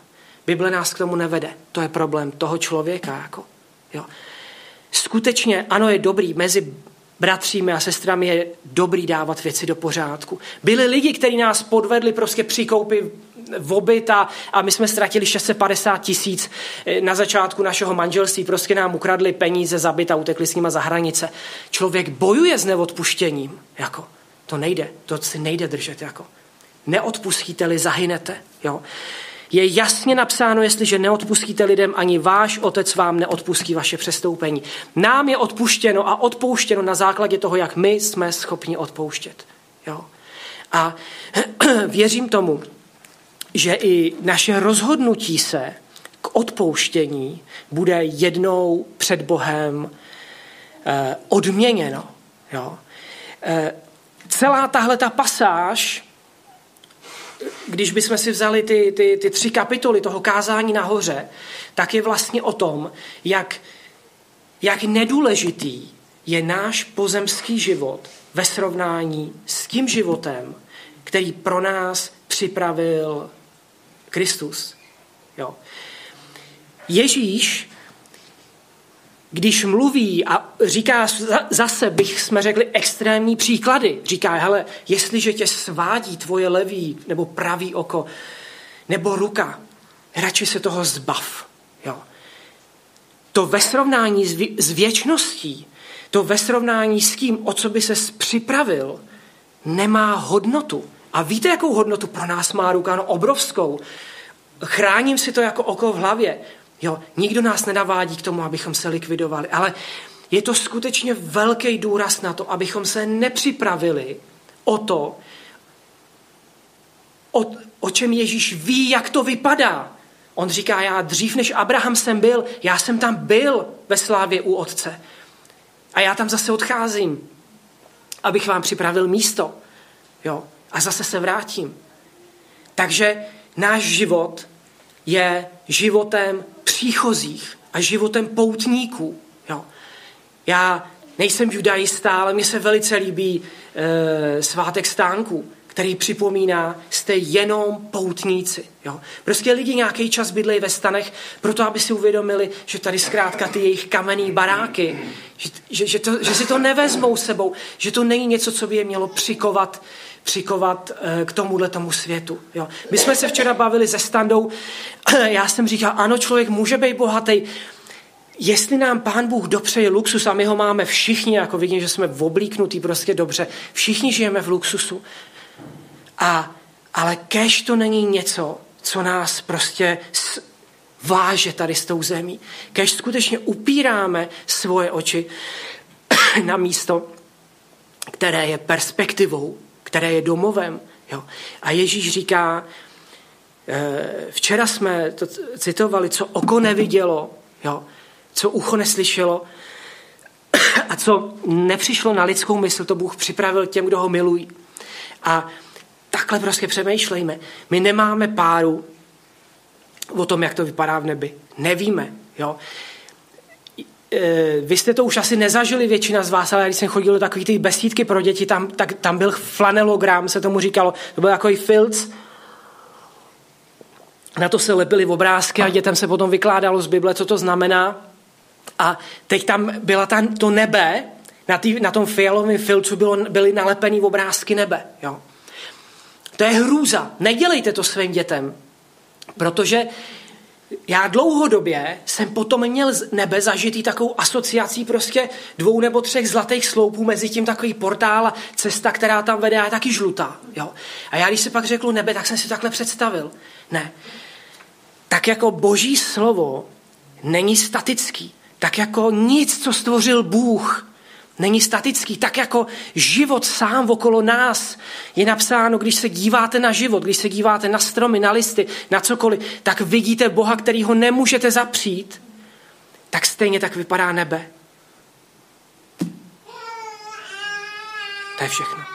Bible 0.47 0.71
nás 0.71 0.95
k 0.95 0.99
tomu 0.99 1.17
nevede. 1.17 1.51
To 1.73 1.81
je 1.81 1.89
problém 1.89 2.31
toho 2.31 2.59
člověka. 2.59 3.17
Jako, 3.23 3.45
jo. 3.95 4.05
Skutečně, 4.93 5.67
ano, 5.71 5.89
je 5.89 5.99
dobrý 5.99 6.35
mezi 6.35 6.75
bratřími 7.21 7.73
a 7.73 7.81
sestrami 7.81 8.27
je 8.27 8.47
dobrý 8.65 9.07
dávat 9.07 9.45
věci 9.45 9.67
do 9.67 9.75
pořádku. 9.75 10.39
Byli 10.63 10.87
lidi, 10.87 11.13
kteří 11.13 11.37
nás 11.37 11.63
podvedli 11.63 12.13
prostě 12.13 12.45
při 12.45 12.67
koupi 12.67 13.11
obyt 13.69 14.11
a, 14.11 14.29
a 14.53 14.63
my 14.63 14.71
jsme 14.71 14.89
ztratili 14.89 15.27
650 15.27 15.99
tisíc 15.99 16.51
eh, 16.87 17.01
na 17.01 17.15
začátku 17.15 17.63
našeho 17.63 17.95
manželství, 17.95 18.45
prostě 18.45 18.75
nám 18.75 18.95
ukradli 18.95 19.33
peníze 19.33 19.79
za 19.79 19.93
byt 19.93 20.11
a 20.11 20.17
utekli 20.17 20.47
s 20.47 20.55
nima 20.55 20.71
za 20.71 20.81
hranice. 20.81 21.29
Člověk 21.71 22.09
bojuje 22.09 22.59
s 22.59 22.65
neodpuštěním, 22.65 23.61
jako, 23.79 24.05
to 24.47 24.57
nejde, 24.57 24.89
to 25.07 25.19
si 25.19 25.39
nejde 25.39 25.69
držet, 25.69 26.03
jako. 26.03 26.27
Neodpustíte-li, 26.87 27.79
zahynete, 27.79 28.37
jo 28.65 28.81
je 29.53 29.75
jasně 29.75 30.15
napsáno, 30.15 30.63
jestliže 30.63 30.99
neodpustíte 30.99 31.65
lidem, 31.65 31.95
ani 31.97 32.19
váš 32.19 32.59
otec 32.59 32.95
vám 32.95 33.21
neodpustí 33.21 33.75
vaše 33.75 33.97
přestoupení. 33.97 34.63
Nám 34.97 35.29
je 35.29 35.37
odpuštěno 35.37 36.09
a 36.09 36.21
odpouštěno 36.21 36.83
na 36.83 36.95
základě 36.95 37.39
toho, 37.39 37.57
jak 37.57 37.77
my 37.77 37.91
jsme 37.91 38.33
schopni 38.33 38.77
odpouštět. 38.77 39.45
Jo? 39.87 40.01
A 40.73 40.95
věřím 41.87 42.29
tomu, 42.29 42.63
že 43.55 43.75
i 43.75 44.15
naše 44.21 44.61
rozhodnutí 44.61 45.39
se 45.39 45.75
k 46.21 46.37
odpouštění 46.37 47.43
bude 47.71 48.05
jednou 48.05 48.87
před 48.97 49.23
Bohem 49.23 49.91
eh, 50.87 51.17
odměněno. 51.29 52.09
Jo? 52.53 52.79
Eh, 53.43 53.75
celá 54.29 54.69
tahle 54.69 54.97
ta 54.97 55.11
pasáž 55.11 56.05
když 57.69 57.91
bychom 57.91 58.19
si 58.19 58.31
vzali 58.31 58.63
ty, 58.63 58.93
ty, 58.97 59.19
ty 59.23 59.31
tři 59.31 59.51
kapitoly 59.51 60.01
toho 60.01 60.21
kázání 60.21 60.73
nahoře, 60.73 61.29
tak 61.75 61.95
je 61.95 62.03
vlastně 62.03 62.43
o 62.43 62.53
tom, 62.53 62.93
jak, 63.25 63.57
jak 64.63 64.83
nedůležitý 64.83 65.89
je 66.27 66.43
náš 66.43 66.85
pozemský 66.85 67.59
život 67.59 68.01
ve 68.35 68.45
srovnání 68.45 69.33
s 69.47 69.67
tím 69.67 69.89
životem, 69.89 70.55
který 71.05 71.33
pro 71.33 71.61
nás 71.61 72.13
připravil 72.29 73.31
Kristus. 74.13 74.75
Jo. 75.39 75.55
Ježíš 76.89 77.69
když 79.33 79.65
mluví 79.65 80.25
a 80.25 80.49
říká 80.61 81.07
zase, 81.51 81.91
bych 81.91 82.21
jsme 82.21 82.43
řekli, 82.43 82.69
extrémní 82.73 83.37
příklady. 83.37 84.01
Říká, 84.05 84.35
hele, 84.35 84.65
jestliže 84.89 85.33
tě 85.33 85.47
svádí 85.47 86.17
tvoje 86.17 86.49
levý 86.49 86.99
nebo 87.07 87.25
pravý 87.25 87.75
oko 87.75 88.05
nebo 88.89 89.17
ruka, 89.17 89.61
radši 90.17 90.47
se 90.47 90.61
toho 90.61 90.85
zbav. 90.85 91.47
Jo. 91.85 92.03
To 93.33 93.47
ve 93.47 93.61
srovnání 93.61 94.27
s, 94.27 94.37
vě- 94.37 94.55
s 94.59 94.73
věčností, 94.73 95.67
to 96.11 96.23
ve 96.23 96.39
srovnání 96.39 97.01
s 97.01 97.17
tím, 97.17 97.47
o 97.47 97.53
co 97.53 97.71
by 97.71 97.81
se 97.81 97.95
připravil, 98.19 99.01
nemá 99.65 100.15
hodnotu. 100.15 100.85
A 101.13 101.23
víte, 101.23 101.49
jakou 101.49 101.75
hodnotu 101.75 102.07
pro 102.07 102.27
nás 102.27 102.53
má 102.53 102.73
ruka? 102.73 102.97
No 102.97 103.05
obrovskou. 103.05 103.81
Chráním 104.65 105.19
si 105.19 105.33
to 105.33 105.41
jako 105.41 105.63
oko 105.63 105.93
v 105.93 105.97
hlavě. 105.97 106.39
Jo, 106.83 107.01
nikdo 107.17 107.43
nás 107.43 107.67
nedavádí 107.67 108.17
k 108.17 108.23
tomu, 108.23 108.43
abychom 108.43 108.75
se 108.75 108.89
likvidovali, 108.89 109.49
ale 109.49 109.75
je 110.31 110.43
to 110.43 110.55
skutečně 110.55 111.15
velký 111.15 111.79
důraz 111.79 112.23
na 112.23 112.33
to, 112.33 112.53
abychom 112.53 112.85
se 112.85 113.07
nepřipravili 113.07 114.17
o 114.65 114.79
to, 114.79 115.19
o, 117.33 117.45
o 117.81 117.91
čem 117.91 118.13
Ježíš 118.13 118.55
ví, 118.55 118.91
jak 118.91 119.11
to 119.11 119.23
vypadá. 119.25 119.93
On 120.35 120.49
říká, 120.49 120.81
já 120.81 121.03
dřív 121.03 121.37
než 121.37 121.51
Abraham 121.51 121.97
jsem 121.97 122.21
byl, 122.21 122.45
já 122.63 122.79
jsem 122.79 122.99
tam 122.99 123.15
byl 123.15 123.67
ve 123.89 123.97
slávě 123.97 124.43
u 124.43 124.55
otce. 124.55 125.01
A 125.95 126.01
já 126.01 126.15
tam 126.15 126.29
zase 126.29 126.53
odcházím, 126.53 127.29
abych 128.23 128.47
vám 128.47 128.63
připravil 128.63 129.09
místo. 129.09 129.55
Jo? 130.25 130.45
A 130.73 130.81
zase 130.81 131.05
se 131.05 131.21
vrátím. 131.21 131.77
Takže 132.75 133.25
náš 133.57 133.83
život 133.83 134.49
je 135.07 135.47
životem 135.69 136.45
příchozích 136.65 137.59
a 137.73 137.81
životem 137.81 138.29
poutníků. 138.29 139.19
Jo. 139.49 139.65
Já 140.47 140.91
nejsem 141.19 141.51
judaista, 141.51 142.11
ale 142.11 142.35
mně 142.35 142.45
se 142.45 142.59
velice 142.59 142.97
líbí 142.97 143.43
e, 143.75 144.43
svátek 144.43 144.87
stánků, 144.87 145.45
který 145.67 145.95
připomíná, 145.95 146.81
jste 146.91 147.15
jenom 147.15 147.89
poutníci. 147.91 148.65
Jo. 148.85 149.01
Prostě 149.25 149.53
lidi 149.53 149.75
nějaký 149.75 150.11
čas 150.11 150.31
bydlejí 150.31 150.61
ve 150.61 150.69
stanech, 150.69 151.13
proto 151.41 151.63
aby 151.63 151.81
si 151.81 151.93
uvědomili, 151.93 152.51
že 152.67 152.79
tady 152.79 152.99
zkrátka 152.99 153.49
ty 153.49 153.59
jejich 153.59 153.87
kamenný 153.87 154.33
baráky, 154.33 154.99
že, 155.37 155.51
že, 155.71 155.87
že, 155.87 155.99
to, 155.99 156.23
že 156.25 156.35
si 156.35 156.47
to 156.47 156.59
nevezmou 156.59 157.17
sebou, 157.17 157.53
že 157.79 157.93
to 157.93 158.05
není 158.05 158.27
něco, 158.27 158.53
co 158.53 158.67
by 158.67 158.77
je 158.77 158.85
mělo 158.85 159.09
přikovat 159.09 159.83
přikovat 160.23 160.91
eh, 161.01 161.25
k 161.25 161.33
tomuhle 161.33 161.69
tomu 161.69 161.93
světu. 161.93 162.41
Jo. 162.55 162.69
My 162.91 162.99
jsme 162.99 163.17
se 163.17 163.29
včera 163.29 163.55
bavili 163.55 163.89
se 163.89 163.99
standou, 163.99 164.51
já 165.25 165.49
jsem 165.49 165.69
říkal, 165.69 165.93
ano, 165.97 166.19
člověk 166.19 166.49
může 166.49 166.79
být 166.79 166.97
bohatý, 166.97 167.43
jestli 168.39 168.77
nám 168.77 169.01
pán 169.01 169.29
Bůh 169.29 169.49
dopřeje 169.49 169.89
luxus 169.89 170.27
a 170.27 170.33
my 170.33 170.45
ho 170.45 170.57
máme 170.57 170.85
všichni, 170.85 171.37
jako 171.37 171.59
vidím, 171.59 171.81
že 171.81 171.89
jsme 171.89 172.07
oblíknutí 172.19 172.81
prostě 172.81 173.15
dobře, 173.15 173.47
všichni 173.73 174.13
žijeme 174.13 174.41
v 174.41 174.49
luxusu. 174.49 175.03
A, 176.19 176.55
ale 176.95 177.17
kež 177.17 177.63
to 177.63 177.77
není 177.77 178.07
něco, 178.07 178.59
co 178.83 179.03
nás 179.03 179.41
prostě 179.41 179.99
váže 181.03 181.53
tady 181.53 181.75
s 181.75 181.85
tou 181.85 182.03
zemí. 182.03 182.41
Kež 182.73 182.91
skutečně 182.91 183.39
upíráme 183.39 184.29
svoje 184.47 184.91
oči 184.91 185.27
na 186.45 186.57
místo, 186.57 187.07
které 188.11 188.47
je 188.47 188.59
perspektivou 188.59 189.59
které 189.93 190.13
je 190.13 190.23
domovem. 190.23 190.81
Jo. 191.13 191.25
A 191.63 191.71
Ježíš 191.71 192.13
říká, 192.13 192.65
eh, 193.69 194.27
včera 194.31 194.67
jsme 194.67 195.11
to 195.11 195.27
citovali, 195.59 196.09
co 196.09 196.27
oko 196.27 196.61
nevidělo, 196.61 197.31
jo, 197.65 197.85
co 198.33 198.51
ucho 198.51 198.77
neslyšelo 198.77 199.43
a 200.89 200.97
co 200.97 201.35
nepřišlo 201.47 202.15
na 202.15 202.25
lidskou 202.25 202.59
mysl, 202.59 202.85
to 202.85 202.95
Bůh 202.95 203.17
připravil 203.17 203.67
těm, 203.67 203.87
kdo 203.87 203.99
ho 203.99 204.09
milují. 204.09 204.49
A 205.23 205.49
takhle 206.11 206.41
prostě 206.41 206.69
přemýšlejme. 206.69 207.39
My 207.71 207.81
nemáme 207.81 208.29
páru 208.29 208.85
o 210.09 210.27
tom, 210.27 210.43
jak 210.43 210.55
to 210.55 210.65
vypadá 210.65 210.99
v 210.99 211.05
nebi. 211.05 211.35
Nevíme. 211.59 212.13
Jo. 212.39 212.57
Eh, 214.13 214.61
vy 214.61 214.77
jste 214.77 214.95
to 214.95 215.05
už 215.05 215.17
asi 215.17 215.37
nezažili 215.37 215.87
většina 215.87 216.23
z 216.23 216.31
vás, 216.31 216.53
ale 216.53 216.65
když 216.65 216.77
jsem 216.77 216.89
chodil 216.89 217.13
do 217.13 217.19
takových 217.19 217.47
ty 217.47 217.59
besídky 217.59 218.05
pro 218.05 218.21
děti, 218.21 218.47
tam, 218.47 218.69
tak, 218.69 218.93
tam 218.93 219.19
byl 219.19 219.31
flanelogram, 219.31 220.29
se 220.29 220.41
tomu 220.41 220.61
říkalo. 220.61 220.95
To 221.15 221.21
byl 221.21 221.31
takový 221.31 221.57
filc, 221.57 222.11
na 224.39 224.49
to 224.49 224.59
se 224.59 224.73
lepily 224.73 225.07
obrázky 225.07 225.63
a 225.63 225.69
dětem 225.69 225.97
se 225.97 226.09
potom 226.09 226.31
vykládalo 226.31 226.83
z 226.83 226.87
Bible, 226.87 227.15
co 227.15 227.25
to 227.25 227.39
znamená. 227.39 228.07
A 228.79 228.99
teď 229.27 229.45
tam 229.45 229.73
byla 229.83 230.07
ta, 230.07 230.23
to 230.39 230.51
nebe, 230.51 231.05
na, 231.49 231.59
tý, 231.59 231.81
na 231.81 231.91
tom 231.91 232.07
fialovém 232.07 232.59
filcu 232.59 232.97
bylo, 232.97 233.17
byly 233.17 233.53
nalepený 233.53 234.01
obrázky 234.01 234.55
nebe. 234.55 234.85
Jo. 235.03 235.19
To 236.37 236.45
je 236.45 236.51
hrůza. 236.51 237.11
Nedělejte 237.21 237.73
to 237.73 237.85
svým 237.85 238.13
dětem, 238.13 238.55
protože 239.39 239.85
já 240.89 241.09
dlouhodobě 241.09 241.99
jsem 242.07 242.29
potom 242.29 242.61
měl 242.61 242.93
z 242.93 243.13
nebe 243.13 243.41
zažitý 243.41 243.83
takovou 243.83 244.21
asociací 244.21 244.85
prostě 244.85 245.29
dvou 245.59 245.81
nebo 245.81 246.01
třech 246.01 246.29
zlatých 246.29 246.67
sloupů, 246.67 247.05
mezi 247.05 247.29
tím 247.29 247.45
takový 247.45 247.75
portál 247.75 248.27
a 248.27 248.35
cesta, 248.57 248.93
která 248.93 249.23
tam 249.23 249.41
vede, 249.41 249.57
je 249.57 249.71
taky 249.71 249.93
žlutá. 249.93 250.37
Jo? 250.57 250.71
A 251.11 251.17
já 251.17 251.29
když 251.29 251.41
se 251.41 251.51
pak 251.51 251.65
řekl 251.65 251.93
nebe, 251.93 252.15
tak 252.15 252.27
jsem 252.27 252.39
si 252.39 252.49
takhle 252.49 252.71
představil. 252.71 253.31
Ne. 253.71 253.93
Tak 255.09 255.29
jako 255.29 255.51
boží 255.51 255.97
slovo 255.97 256.69
není 257.23 257.57
statický. 257.57 258.35
Tak 258.59 258.79
jako 258.79 259.11
nic, 259.11 259.63
co 259.65 259.73
stvořil 259.73 260.23
Bůh, 260.23 260.92
není 261.43 261.61
statický, 261.61 262.17
tak 262.17 262.37
jako 262.37 262.67
život 262.95 263.45
sám 263.45 263.91
okolo 263.91 264.23
nás 264.23 264.79
je 265.17 265.27
napsáno, 265.27 265.79
když 265.79 265.95
se 265.95 266.09
díváte 266.09 266.59
na 266.59 266.73
život, 266.73 267.03
když 267.03 267.17
se 267.17 267.29
díváte 267.29 267.69
na 267.69 267.79
stromy, 267.79 268.21
na 268.21 268.33
listy, 268.33 268.67
na 268.91 269.01
cokoliv, 269.01 269.41
tak 269.63 269.81
vidíte 269.81 270.29
Boha, 270.29 270.57
který 270.57 270.83
ho 270.83 270.95
nemůžete 270.95 271.51
zapřít, 271.51 272.23
tak 273.11 273.27
stejně 273.27 273.61
tak 273.61 273.77
vypadá 273.77 274.13
nebe. 274.13 274.47
To 278.39 278.45
je 278.45 278.49
všechno. 278.49 278.92